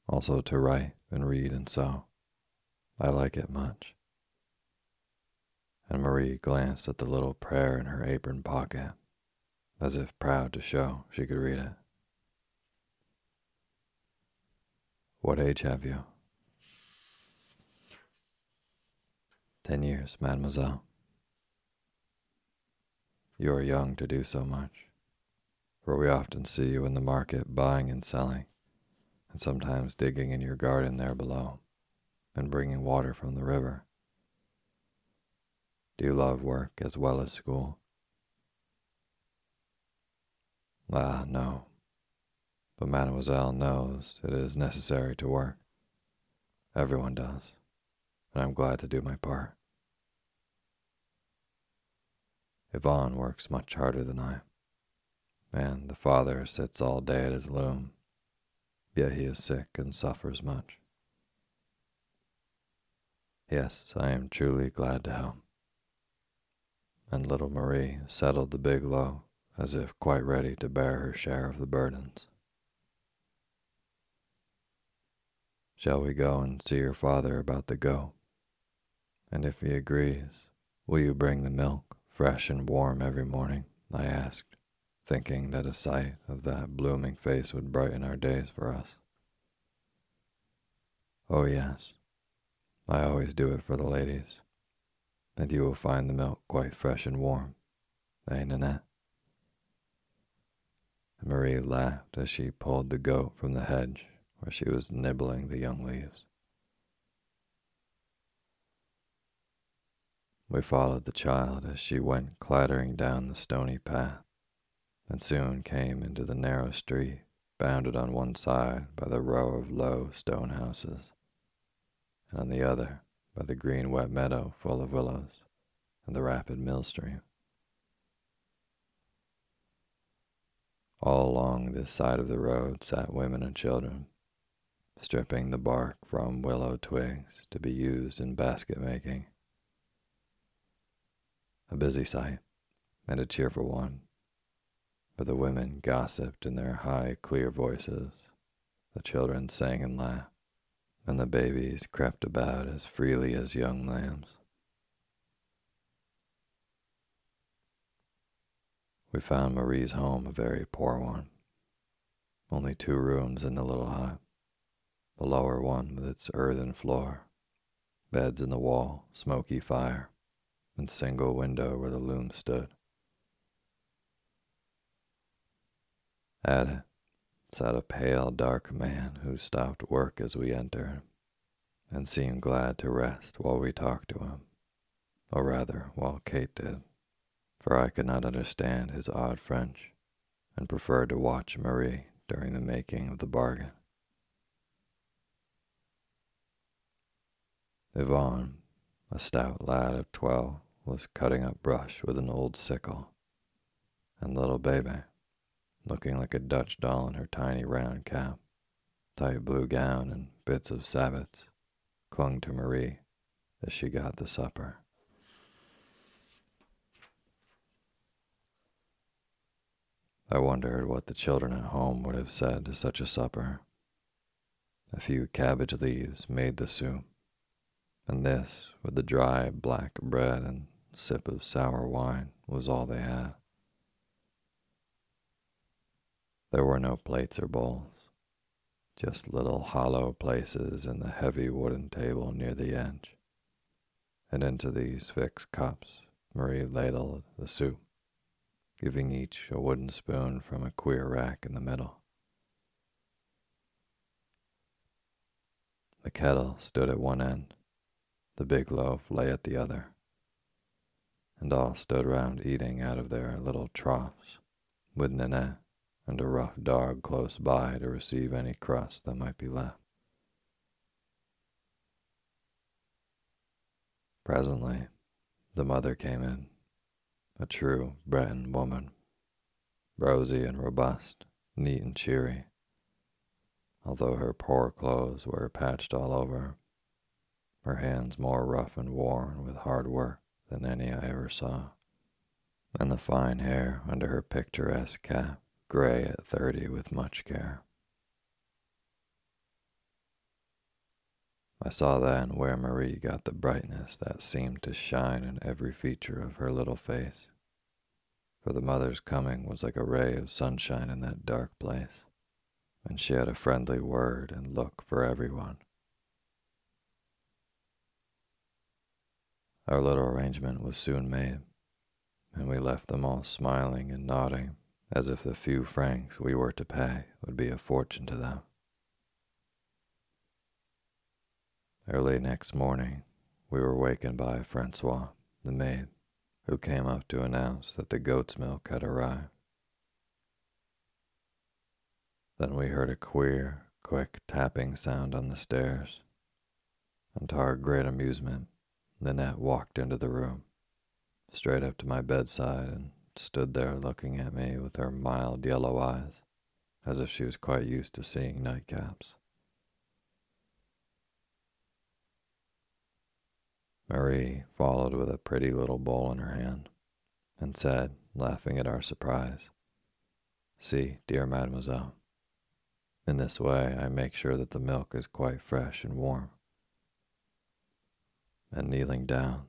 [0.08, 2.06] also to write and read and sew.
[3.00, 3.96] I like it much.
[5.90, 8.94] And Marie glanced at the little prayer in her apron pocket,
[9.80, 11.74] as if proud to show she could read it.
[15.22, 16.04] What age have you?
[19.64, 20.84] Ten years, mademoiselle.
[23.38, 24.88] You are young to do so much,
[25.84, 28.46] for we often see you in the market buying and selling,
[29.32, 31.60] and sometimes digging in your garden there below,
[32.36, 33.86] and bringing water from the river.
[35.98, 37.78] Do you love work as well as school?
[40.92, 41.66] Ah, no.
[42.78, 45.58] But Mademoiselle knows it is necessary to work.
[46.76, 47.54] Everyone does,
[48.34, 49.54] and I'm glad to do my part.
[52.74, 54.42] Yvon works much harder than I,
[55.52, 57.92] and the father sits all day at his loom,
[58.96, 60.80] yet he is sick and suffers much.
[63.52, 65.43] Yes, I am truly glad to help.
[67.14, 69.22] And little Marie settled the big low
[69.56, 72.26] as if quite ready to bear her share of the burdens.
[75.76, 78.14] Shall we go and see your father about the goat?
[79.32, 80.48] And if he agrees,
[80.88, 83.66] will you bring the milk fresh and warm every morning?
[83.94, 84.56] I asked,
[85.06, 88.96] thinking that a sight of that blooming face would brighten our days for us.
[91.30, 91.94] Oh, yes,
[92.90, 94.42] I always do it for the ladies,
[95.38, 97.56] and you will find the milk quite fresh and warm,
[98.30, 98.84] eh, Nanette?
[101.26, 104.08] Marie laughed as she pulled the goat from the hedge
[104.40, 106.26] where she was nibbling the young leaves.
[110.50, 114.24] We followed the child as she went clattering down the stony path,
[115.10, 117.22] and soon came into the narrow street
[117.58, 121.14] bounded on one side by the row of low stone houses,
[122.30, 123.02] and on the other
[123.36, 125.44] by the green wet meadow full of willows
[126.06, 127.22] and the rapid mill stream.
[131.02, 134.06] All along this side of the road sat women and children,
[135.02, 139.26] stripping the bark from willow twigs to be used in basket making
[141.70, 142.40] a busy sight
[143.08, 144.02] and a cheerful one.
[145.18, 148.14] But the women gossiped in their high, clear voices,
[148.96, 150.33] the children sang and laughed,
[151.06, 154.28] and the babies crept about as freely as young lambs.
[159.12, 161.30] We found Marie's home a very poor one.
[162.52, 164.20] Only two rooms in the little hut.
[165.18, 167.28] The lower one with its earthen floor,
[168.12, 170.10] beds in the wall, smoky fire,
[170.76, 172.70] and single window where the loom stood.
[176.44, 176.82] At it
[177.54, 181.02] sat a pale, dark man who stopped work as we entered
[181.92, 184.42] and seemed glad to rest while we talked to him,
[185.32, 186.82] or rather, while Kate did,
[187.60, 189.92] for I could not understand his odd French
[190.58, 193.72] and preferred to watch Marie during the making of the bargain.
[197.96, 198.54] Yvon
[199.14, 203.12] a stout lad of twelve, was cutting up brush with an old sickle,
[204.20, 205.04] and little Bebe,
[205.86, 208.40] looking like a Dutch doll in her tiny round cap,
[209.16, 211.46] tight blue gown, and bits of sabots,
[212.10, 213.00] clung to Marie
[213.66, 214.78] as she got the supper.
[220.30, 223.62] I wondered what the children at home would have said to such a supper,
[224.92, 227.04] A few cabbage leaves made the soup,
[228.08, 233.02] and this, with the dry black bread and sip of sour wine, was all they
[233.02, 233.34] had.
[236.54, 238.10] There were no plates or bowls,
[238.96, 243.18] just little hollow places in the heavy wooden table near the edge.
[244.32, 246.02] And into these fixed cups
[246.36, 247.80] Marie ladled the soup,
[248.80, 251.96] giving each a wooden spoon from a queer rack in the middle.
[256.04, 257.56] The kettle stood at one end,
[258.36, 259.88] the big loaf lay at the other,
[261.40, 264.38] and all stood round eating out of their little troughs,
[264.96, 265.63] with Nanette
[266.06, 269.78] and a rough dog close by to receive any crust that might be left.
[274.26, 274.88] Presently,
[275.54, 276.48] the mother came in,
[277.40, 278.92] a true Breton woman,
[279.98, 281.26] rosy and robust,
[281.56, 282.46] neat and cheery,
[283.86, 286.56] although her poor clothes were patched all over,
[287.64, 291.70] her hands more rough and worn with hard work than any I ever saw,
[292.80, 295.43] and the fine hair under her picturesque cap
[295.74, 297.64] gray at thirty with much care.
[301.60, 306.22] I saw then where Marie got the brightness that seemed to shine in every feature
[306.22, 307.26] of her little face,
[308.44, 312.04] for the mother's coming was like a ray of sunshine in that dark place,
[312.88, 315.58] and she had a friendly word and look for everyone.
[319.68, 321.40] Our little arrangement was soon made,
[322.32, 324.58] and we left them all smiling and nodding
[324.96, 328.42] as if the few francs we were to pay would be a fortune to them.
[331.88, 333.02] Early next morning,
[333.50, 335.08] we were wakened by Francois,
[335.44, 335.88] the maid,
[336.48, 339.30] who came up to announce that the goat's milk had arrived.
[342.38, 346.02] Then we heard a queer, quick tapping sound on the stairs,
[347.20, 348.48] and to our great amusement,
[349.02, 350.44] Nanette walked into the room,
[351.30, 355.78] straight up to my bedside, and stood there looking at me with her mild yellow
[355.78, 356.22] eyes,
[356.86, 359.14] as if she was quite used to seeing nightcaps.
[363.90, 366.70] Marie followed with a pretty little bowl in her hand,
[367.40, 369.50] and said, laughing at our surprise,
[370.60, 371.94] See, dear mademoiselle,
[373.06, 376.30] in this way I make sure that the milk is quite fresh and warm.
[378.50, 379.48] And kneeling down,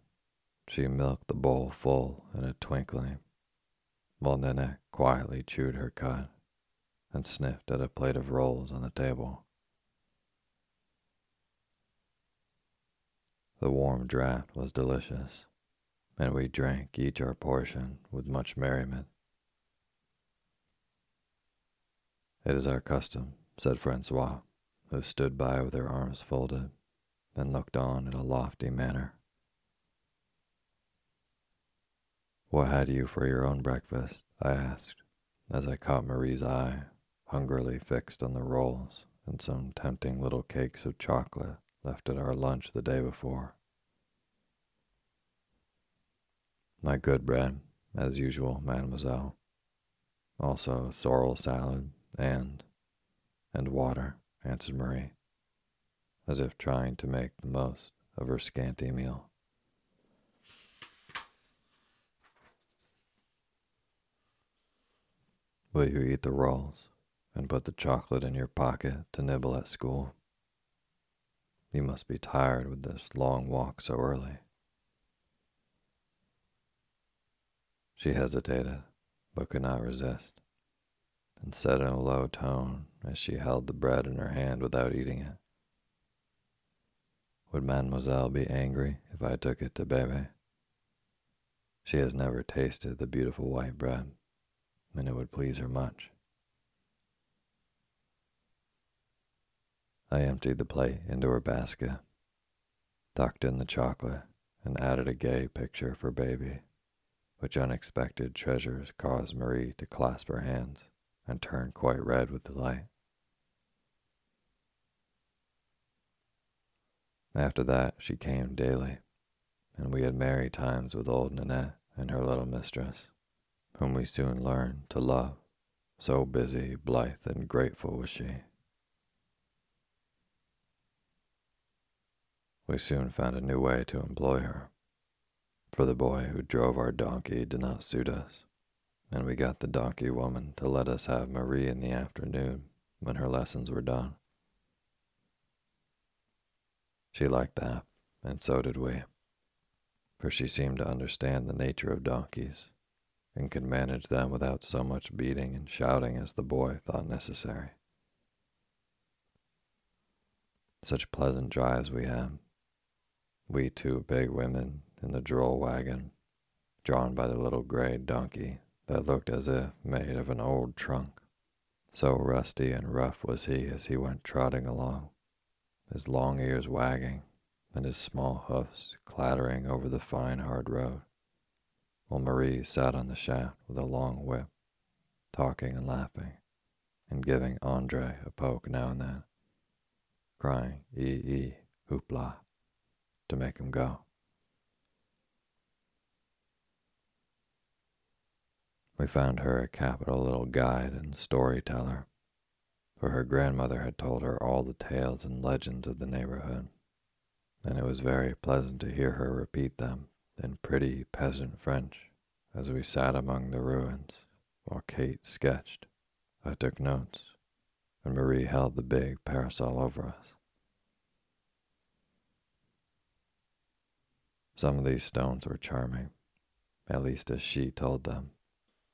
[0.67, 3.21] she milked the bowl full in a twinkling
[4.25, 6.29] while quietly chewed her cud
[7.13, 9.45] and sniffed at a plate of rolls on the table.
[13.61, 15.47] The warm draught was delicious,
[16.19, 19.07] and we drank each our portion with much merriment.
[22.45, 24.41] It is our custom, said Francois,
[24.91, 26.71] who stood by with her arms folded
[27.37, 29.15] and looked on in a lofty manner.
[32.55, 34.23] What had you for your own breakfast?
[34.41, 35.03] I asked,
[35.51, 36.85] as I caught Marie's eye,
[37.27, 42.33] hungrily fixed on the rolls and some tempting little cakes of chocolate left at our
[42.33, 43.57] lunch the day before.
[46.81, 47.59] My good bread,
[47.93, 49.35] as usual, mademoiselle.
[50.39, 52.63] Also sorrel salad and
[53.53, 55.11] and water, answered Marie,
[56.29, 59.29] as if trying to make the most of her scanty meal.
[65.75, 66.89] Will you eat the rolls
[67.35, 70.15] and put the chocolate in your pocket to nibble at school?
[71.73, 74.39] You must be tired with this long walk so early.
[77.97, 78.85] She hesitated,
[79.35, 80.41] but could not resist,
[81.43, 84.95] and said in a low tone as she held the bread in her hand without
[84.95, 85.39] eating it,
[87.51, 90.29] Would mademoiselle be angry if I took it to Bebe?
[91.83, 94.13] She has never tasted the beautiful white bread
[94.97, 96.11] and it would please her much.
[100.11, 101.99] I emptied the plate into her basket,
[103.17, 104.23] tucked in the chocolate,
[104.63, 106.61] and added a gay picture for baby,
[107.39, 110.85] which unexpected treasures caused Marie to clasp her hands
[111.27, 112.85] and turn quite red with delight.
[117.35, 118.99] After that, she came daily,
[119.77, 123.09] and we had merry times with old Nanette and her little mistress
[123.79, 125.37] whom we soon learned to love.
[125.99, 128.27] So busy, blithe, and grateful was she.
[132.67, 134.71] We soon found a new way to employ her,
[135.73, 138.45] for the boy who drove our donkey did not suit us,
[139.11, 142.65] and we got the donkey woman to let us have Marie in the afternoon
[143.01, 144.15] when her lessons were done.
[147.13, 147.85] She liked that,
[148.23, 149.03] and so did we,
[150.19, 152.69] for she seemed to understand the nature of donkeys
[153.37, 157.71] and could manage them without so much beating and shouting as the boy thought necessary.
[160.85, 162.39] Such pleasant drives we had,
[163.49, 166.11] we two big women in the droll wagon,
[166.85, 171.21] drawn by the little gray donkey that looked as if made of an old trunk.
[171.93, 175.11] So rusty and rough was he as he went trotting along,
[175.93, 177.23] his long ears wagging
[177.75, 181.03] and his small hoofs clattering over the fine hard road,
[182.15, 184.47] while Marie sat on the shaft with a long whip,
[185.33, 186.35] talking and laughing,
[187.11, 189.25] and giving Andre a poke now and then,
[190.39, 191.55] crying ee ee
[191.91, 192.37] hoopla
[193.29, 194.03] to make him go.
[198.97, 202.07] We found her a capital little guide and storyteller,
[202.97, 206.69] for her grandmother had told her all the tales and legends of the neighborhood,
[207.65, 210.11] and it was very pleasant to hear her repeat them
[210.43, 212.11] in pretty peasant French
[212.55, 214.11] as we sat among the ruins
[214.65, 215.87] while Kate sketched.
[216.45, 217.23] I took notes,
[218.05, 220.35] and Marie held the big parasol over us.
[224.57, 226.11] Some of these stones were charming,
[226.89, 228.31] at least as she told them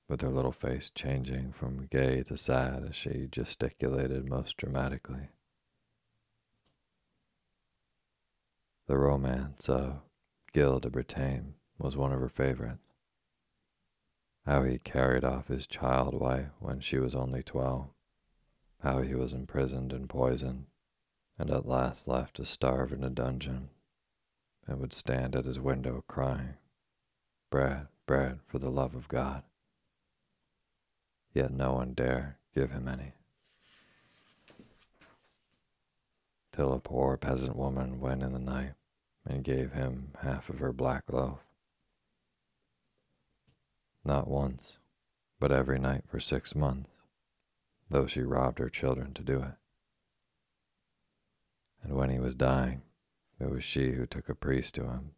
[0.09, 5.29] with her little face changing from gay to sad as she gesticulated most dramatically.
[8.89, 10.01] The romance of
[10.55, 12.83] Gilles de Bretagne was one of her favorites.
[14.47, 17.89] How he carried off his child wife when she was only twelve,
[18.81, 20.67] how he was imprisoned and poisoned,
[21.39, 23.71] and at last left to starve in a dungeon,
[24.67, 26.55] and would stand at his window crying,
[27.51, 29.45] Bread, bread, for the love of God
[31.33, 33.13] yet no one dare give him any.
[36.53, 38.75] Till a poor peasant woman went in the night
[39.27, 41.41] and gave him half of her black loaf.
[44.05, 44.79] Not once,
[45.39, 46.91] but every night for six months,
[47.91, 49.55] though she robbed her children to do it.
[51.83, 52.83] And when he was dying,
[53.39, 55.13] it was she who took a priest to him,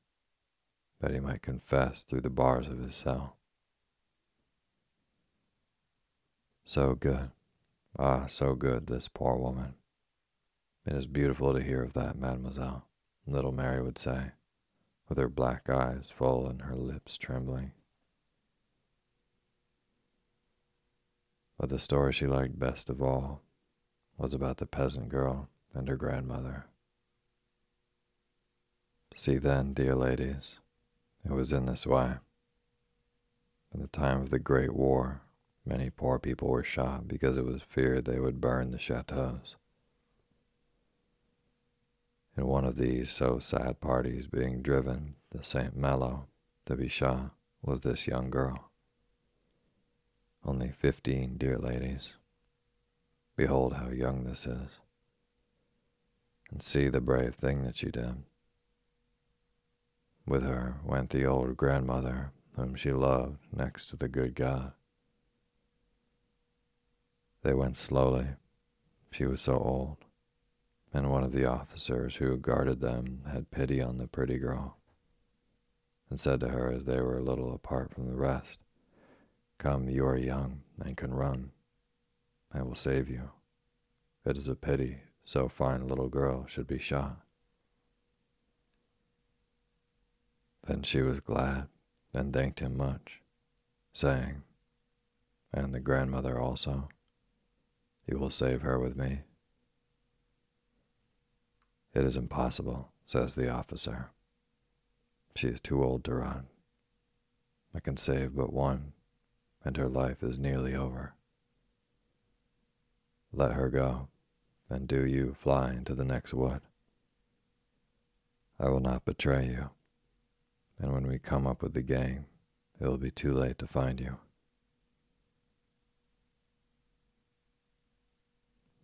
[1.01, 3.37] that he might confess through the bars of his cell.
[6.65, 7.31] So good.
[7.99, 9.75] Ah, so good, this poor woman.
[10.87, 12.87] It is beautiful to hear of that, mademoiselle,
[13.27, 14.33] little Mary would say,
[15.09, 17.73] with her black eyes full and her lips trembling.
[21.59, 23.43] But the story she liked best of all
[24.17, 26.67] was about the peasant girl and her grandmother.
[29.15, 30.59] See then, dear ladies,
[31.25, 32.15] it was in this way.
[33.73, 35.23] In the time of the Great War,
[35.65, 39.57] Many poor people were shot because it was feared they would burn the chateaus.
[42.37, 45.77] In one of these so sad parties being driven to St.
[45.77, 46.27] Malo
[46.75, 48.71] be shot was this young girl.
[50.45, 52.15] Only fifteen, dear ladies.
[53.37, 54.71] Behold how young this is.
[56.51, 58.23] And see the brave thing that she did.
[60.27, 64.73] With her went the old grandmother whom she loved next to the good God.
[67.43, 68.29] They went slowly.
[69.11, 69.99] She was so old,
[70.93, 74.77] and one of the officers who guarded them had pity on the pretty girl
[76.11, 78.63] and said to her as they were a little apart from the rest,
[79.57, 81.53] Come, you are young and can run.
[82.53, 83.31] I will save you.
[84.27, 87.17] It is a pity so fine a little girl should be shot.
[90.67, 91.69] Then she was glad
[92.13, 93.23] and thanked him much,
[93.93, 94.43] saying,
[95.53, 96.89] And the grandmother also.
[98.07, 99.21] You will save her with me.
[101.95, 104.11] It is impossible, says the officer.
[105.37, 106.47] She is too old to run.
[107.75, 108.93] I can save but one,
[109.65, 111.15] and her life is nearly over.
[113.33, 114.09] Let her go,
[114.69, 116.61] and do you fly into the next wood.
[118.59, 119.71] I will not betray you,
[120.79, 122.27] and when we come up with the gang,
[122.81, 124.19] it will be too late to find you.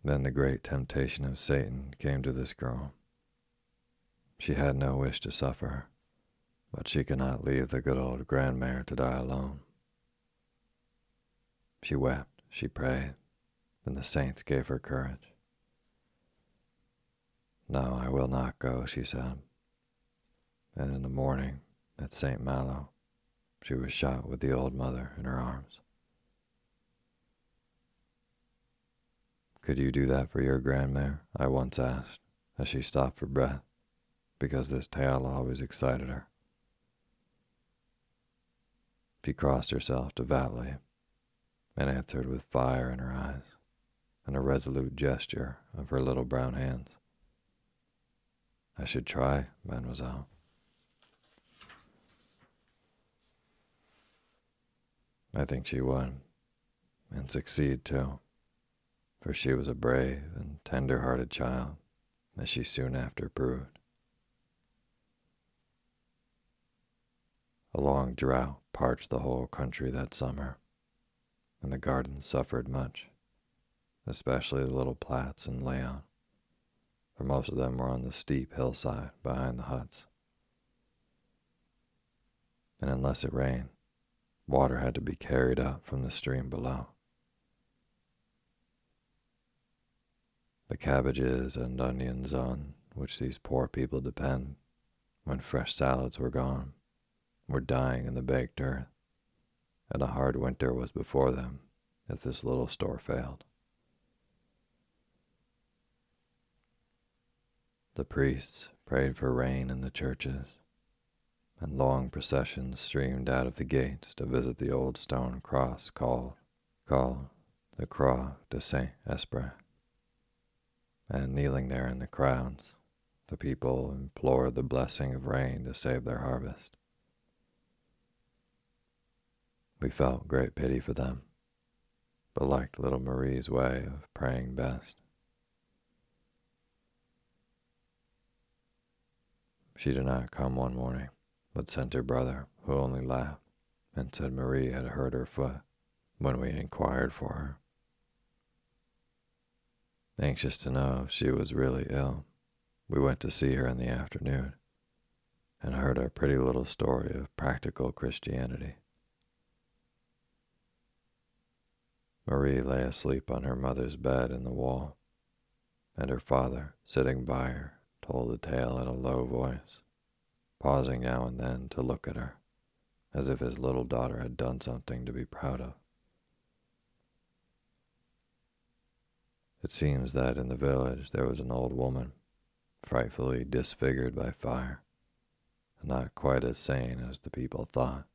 [0.03, 2.93] Then the great temptation of Satan came to this girl.
[4.39, 5.87] She had no wish to suffer,
[6.73, 9.59] but she could not leave the good old grandmare to die alone.
[11.83, 13.15] She wept, she prayed,
[13.85, 15.33] and the saints gave her courage.
[17.67, 19.39] No, I will not go, she said.
[20.73, 21.59] And in the morning,
[22.01, 22.41] at St.
[22.41, 22.89] Malo,
[23.61, 25.81] she was shot with the old mother in her arms.
[29.61, 31.19] Could you do that for your grandmare?
[31.35, 32.19] I once asked,
[32.57, 33.68] as she stopped for breath
[34.39, 36.27] because this tale always excited her.
[39.25, 40.75] She crossed herself devoutly
[41.75, 43.43] and answered with fire in her eyes
[44.25, 46.89] and a resolute gesture of her little brown hands.
[48.77, 50.27] I should try, mademoiselle.
[55.33, 56.13] I think she would,
[57.11, 58.19] and succeed too,
[59.21, 61.75] for she was a brave and tender hearted child,
[62.37, 63.78] as she soon after proved.
[67.79, 70.57] A long drought parched the whole country that summer,
[71.61, 73.07] and the gardens suffered much,
[74.05, 76.01] especially the little Platts and Lehon
[77.15, 80.07] for most of them were on the steep hillside behind the huts.
[82.81, 83.69] And unless it rained,
[84.45, 86.87] water had to be carried up from the stream below.
[90.67, 94.57] The cabbages and onions on which these poor people depend,
[95.23, 96.73] when fresh salads were gone,
[97.49, 98.87] were dying in the baked earth,
[99.91, 101.59] and a hard winter was before them
[102.07, 103.43] if this little store failed.
[107.95, 110.47] The priests prayed for rain in the churches,
[111.59, 116.33] and long processions streamed out of the gates to visit the old stone cross called,
[116.87, 117.27] called
[117.77, 119.51] the Croix de Saint Esprit.
[121.09, 122.73] And kneeling there in the crowds,
[123.27, 126.77] the people implored the blessing of rain to save their harvest.
[129.79, 131.21] We felt great pity for them,
[132.33, 134.97] but liked little Marie's way of praying best.
[139.77, 141.07] She did not come one morning,
[141.53, 143.41] but sent her brother, who only laughed,
[143.95, 145.61] and said Marie had hurt her foot
[146.17, 147.57] when we inquired for her.
[150.21, 152.25] Anxious to know if she was really ill,
[152.89, 154.55] we went to see her in the afternoon
[155.61, 158.75] and heard a pretty little story of practical Christianity.
[162.29, 164.97] Marie lay asleep on her mother's bed in the wall,
[165.97, 169.79] and her father, sitting by her, told the tale in a low voice,
[170.59, 172.35] pausing now and then to look at her,
[173.15, 175.73] as if his little daughter had done something to be proud of.
[179.63, 182.11] It seems that in the village there was an old woman,
[182.83, 184.83] frightfully disfigured by fire,
[185.79, 188.05] and not quite as sane as the people thought.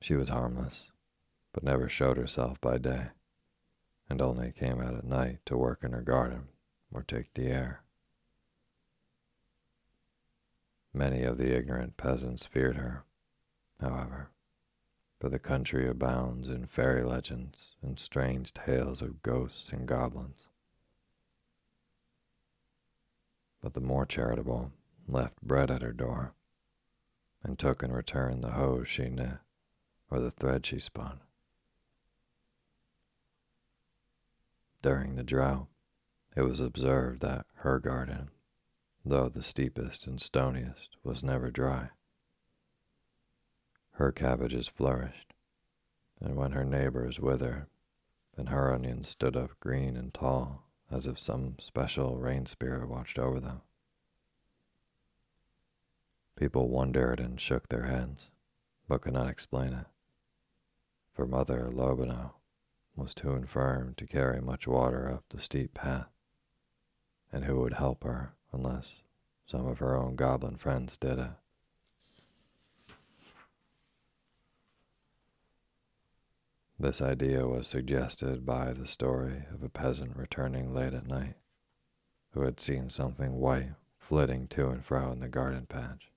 [0.00, 0.90] She was harmless,
[1.56, 3.06] but never showed herself by day,
[4.10, 6.48] and only came out at night to work in her garden
[6.92, 7.80] or take the air.
[10.92, 13.04] Many of the ignorant peasants feared her,
[13.80, 14.28] however,
[15.18, 20.48] for the country abounds in fairy legends and strange tales of ghosts and goblins.
[23.62, 24.72] But the more charitable
[25.08, 26.34] left bread at her door
[27.42, 29.38] and took in return the hose she knit
[30.10, 31.20] or the thread she spun.
[34.86, 35.66] During the drought,
[36.36, 38.30] it was observed that her garden,
[39.04, 41.90] though the steepest and stoniest, was never dry.
[43.94, 45.34] Her cabbages flourished,
[46.20, 47.66] and when her neighbors withered,
[48.36, 53.18] and her onions stood up green and tall, as if some special rain spirit watched
[53.18, 53.62] over them.
[56.36, 58.30] People wondered and shook their heads,
[58.86, 59.86] but could not explain it.
[61.12, 62.34] For Mother Lobineau
[62.96, 66.08] was too infirm to carry much water up the steep path
[67.32, 69.02] and who would help her unless
[69.46, 71.30] some of her own goblin friends did it.
[76.78, 81.36] This idea was suggested by the story of a peasant returning late at night
[82.32, 86.10] who had seen something white flitting to and fro in the garden patch.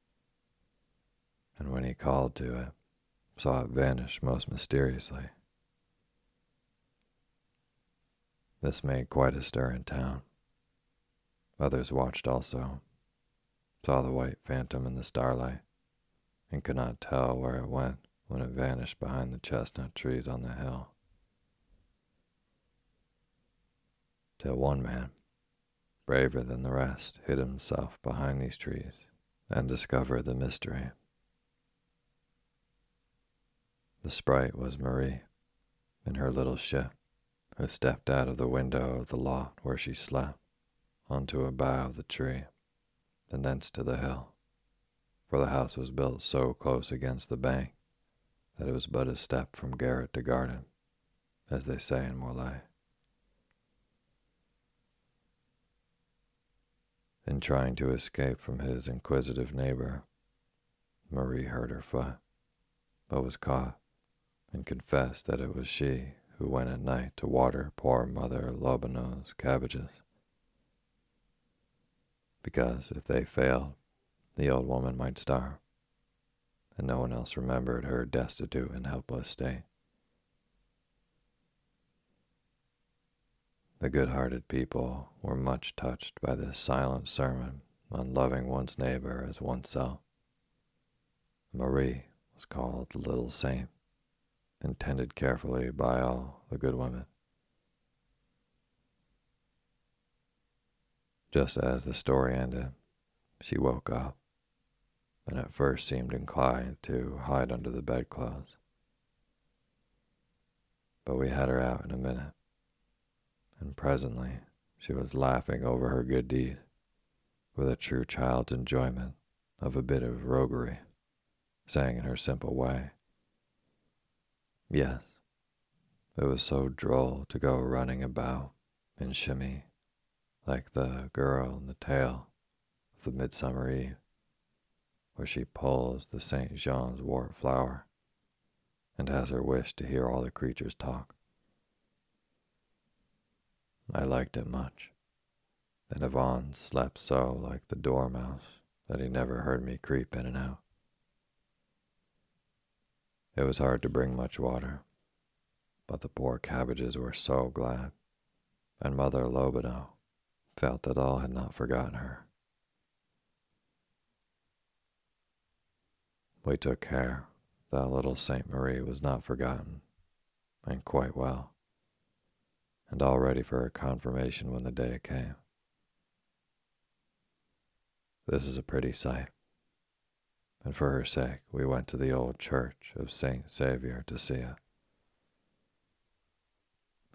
[1.57, 2.71] And when he called to it,
[3.37, 5.29] saw it vanish most mysteriously.
[8.61, 10.21] This made quite a stir in town.
[11.59, 12.81] Others watched also,
[13.85, 15.59] saw the white phantom in the starlight,
[16.51, 20.41] and could not tell where it went when it vanished behind the chestnut trees on
[20.41, 20.89] the hill.
[24.37, 25.11] Till one man,
[26.05, 29.05] braver than the rest, hid himself behind these trees
[29.49, 30.91] and discovered the mystery.
[34.03, 35.21] The sprite was Marie
[36.05, 36.93] in her little ship,
[37.59, 40.39] who stepped out of the window of the loft where she slept
[41.09, 42.43] onto a bough of the tree,
[43.31, 44.31] and thence to the hill,
[45.29, 47.73] for the house was built so close against the bank
[48.57, 50.65] that it was but a step from garret to garden,
[51.51, 52.61] as they say in Morlaix.
[57.27, 60.03] In trying to escape from his inquisitive neighbor,
[61.11, 62.15] Marie hurt her foot,
[63.09, 63.77] but was caught
[64.53, 69.33] and confessed that it was she who went at night to water poor Mother Lobanau's
[69.37, 69.89] cabbages.
[72.41, 73.73] Because if they failed,
[74.37, 75.59] the old woman might starve,
[76.77, 79.63] and no one else remembered her destitute and helpless state.
[83.79, 87.61] The good hearted people were much touched by this silent sermon
[87.91, 89.99] on loving one's neighbor as oneself.
[91.53, 93.69] Marie was called the Little Saint,
[94.63, 97.05] intended carefully by all the good women.
[101.31, 102.71] Just as the story ended,
[103.41, 104.17] she woke up
[105.27, 108.57] and at first seemed inclined to hide under the bedclothes.
[111.05, 112.33] But we had her out in a minute,
[113.59, 114.39] and presently
[114.77, 116.57] she was laughing over her good deed
[117.55, 119.13] with a true child's enjoyment
[119.61, 120.79] of a bit of roguery,
[121.67, 122.91] saying in her simple way,
[124.71, 125.01] Yes,
[126.15, 128.51] it was so droll to go running about
[128.99, 129.65] and shimmy
[130.45, 132.27] like the girl in the tale
[132.95, 133.95] of the Midsummer Eve,
[135.15, 136.53] where she pulls the St.
[136.53, 137.87] Jean's wort flower
[138.95, 141.15] and has her wish to hear all the creatures talk.
[143.91, 144.91] I liked it much,
[145.89, 150.37] and Yvon slept so like the dormouse that he never heard me creep in and
[150.37, 150.59] out.
[153.39, 154.81] It was hard to bring much water,
[155.87, 157.93] but the poor cabbages were so glad,
[158.81, 159.91] and Mother Lobanau
[160.57, 162.25] felt that all had not forgotten her.
[166.43, 167.27] We took care
[167.71, 169.83] that little Saint Marie was not forgotten,
[170.65, 171.53] and quite well,
[172.89, 175.35] and all ready for her confirmation when the day came.
[178.27, 179.29] This is a pretty sight,
[180.63, 184.35] and for her sake we went to the old church of Saint Sauveur to see
[184.35, 184.55] it.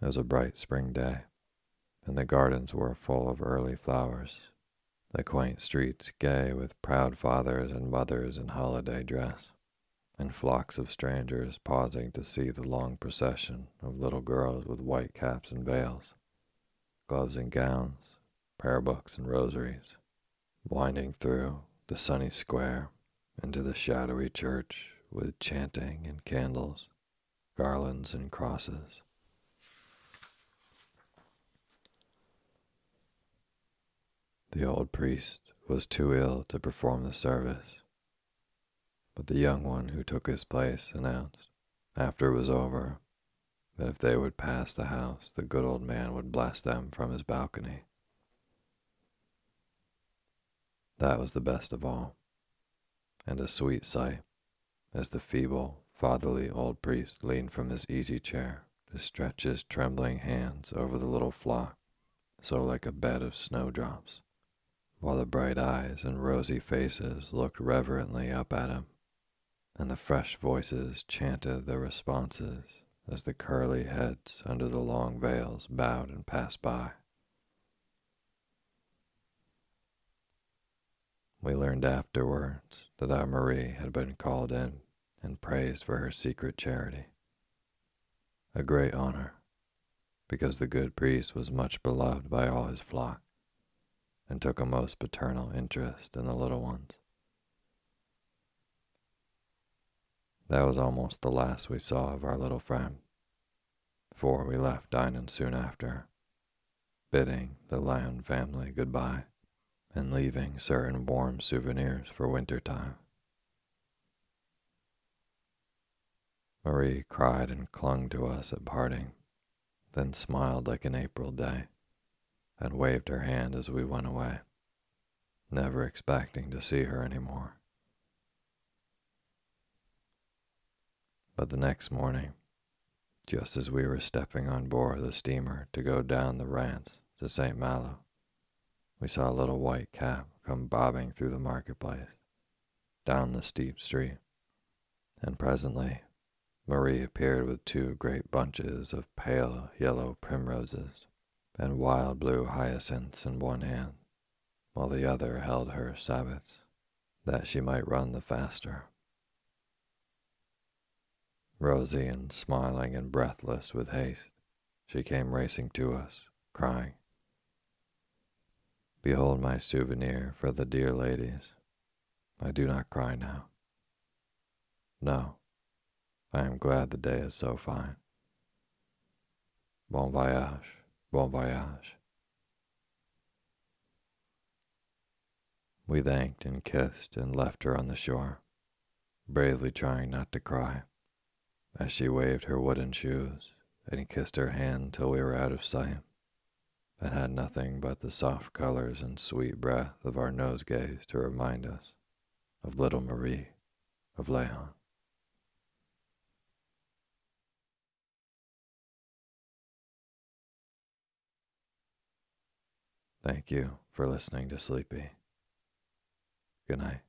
[0.02, 1.20] It was a bright spring day
[2.06, 4.40] and the gardens were full of early flowers,
[5.12, 9.50] the quaint streets gay with proud fathers and mothers in holiday dress,
[10.18, 15.14] and flocks of strangers pausing to see the long procession of little girls with white
[15.14, 16.14] caps and veils,
[17.08, 18.18] gloves and gowns,
[18.58, 19.96] prayer books and rosaries,
[20.68, 22.90] winding through the sunny square
[23.42, 26.88] into the shadowy church with chanting and candles,
[27.56, 29.02] garlands and crosses.
[34.52, 37.78] The old priest was too ill to perform the service,
[39.14, 41.50] but the young one who took his place announced,
[41.96, 42.98] after it was over,
[43.76, 47.12] that if they would pass the house, the good old man would bless them from
[47.12, 47.84] his balcony.
[50.98, 52.14] That was the best of all,
[53.26, 54.20] and a sweet sight
[54.92, 60.18] as the feeble, fatherly old priest leaned from his easy chair to stretch his trembling
[60.18, 61.76] hands over the little flock,
[62.40, 64.20] so like a bed of snowdrops
[65.04, 68.86] while the bright eyes and rosy faces looked reverently up at him,
[69.76, 72.64] and the fresh voices chanted their responses
[73.06, 76.90] as the curly heads under the long veils bowed and passed by.
[81.44, 84.80] We learned afterwards that our Marie had been called in
[85.22, 87.04] and praised for her secret charity.
[88.54, 89.34] A great honor,
[90.26, 93.20] because the good priest was much beloved by all his flock
[94.26, 96.92] and took a most paternal interest in the little ones.
[100.48, 103.00] That was almost the last we saw of our little friend,
[104.14, 106.06] for we left Dinan soon after,
[107.10, 109.24] bidding the Lehon family goodbye
[109.94, 112.96] and leaving certain warm souvenirs for winter time.
[116.64, 119.12] Marie cried and clung to us at parting,
[119.92, 121.64] then smiled like an April day
[122.58, 124.38] and waved her hand as we went away,
[125.50, 127.56] never expecting to see her any more.
[131.36, 132.32] But the next morning,
[133.26, 137.28] just as we were stepping on board the steamer to go down the Rance to
[137.28, 137.58] St.
[137.58, 138.03] Malo,
[139.04, 142.08] we saw a little white cap come bobbing through the marketplace,
[143.04, 144.16] down the steep street,
[145.20, 146.00] and presently
[146.66, 151.04] Marie appeared with two great bunches of pale yellow primroses
[151.58, 153.92] and wild blue hyacinths in one hand,
[154.72, 156.60] while the other held her sabots,
[157.26, 158.84] that she might run the faster.
[161.58, 164.30] Rosy and smiling and breathless with haste,
[164.86, 166.22] she came racing to us,
[166.54, 166.94] crying,
[169.04, 171.52] Behold my souvenir for the dear ladies.
[172.40, 173.48] I do not cry now.
[175.02, 175.36] No,
[176.32, 177.96] I am glad the day is so fine.
[179.90, 180.78] Bon voyage,
[181.12, 181.96] bon voyage.
[185.86, 188.40] We thanked and kissed and left her on the shore,
[189.28, 190.84] bravely trying not to cry,
[191.78, 193.50] as she waved her wooden shoes
[193.86, 195.98] and kissed her hand till we were out of sight,
[197.00, 201.66] and had nothing but the soft colors and sweet breath of our nosegays to remind
[201.66, 201.92] us
[202.62, 203.48] of little Marie
[204.16, 204.68] of Lehon.
[213.24, 215.10] Thank you for listening to Sleepy.
[216.68, 217.00] Good night.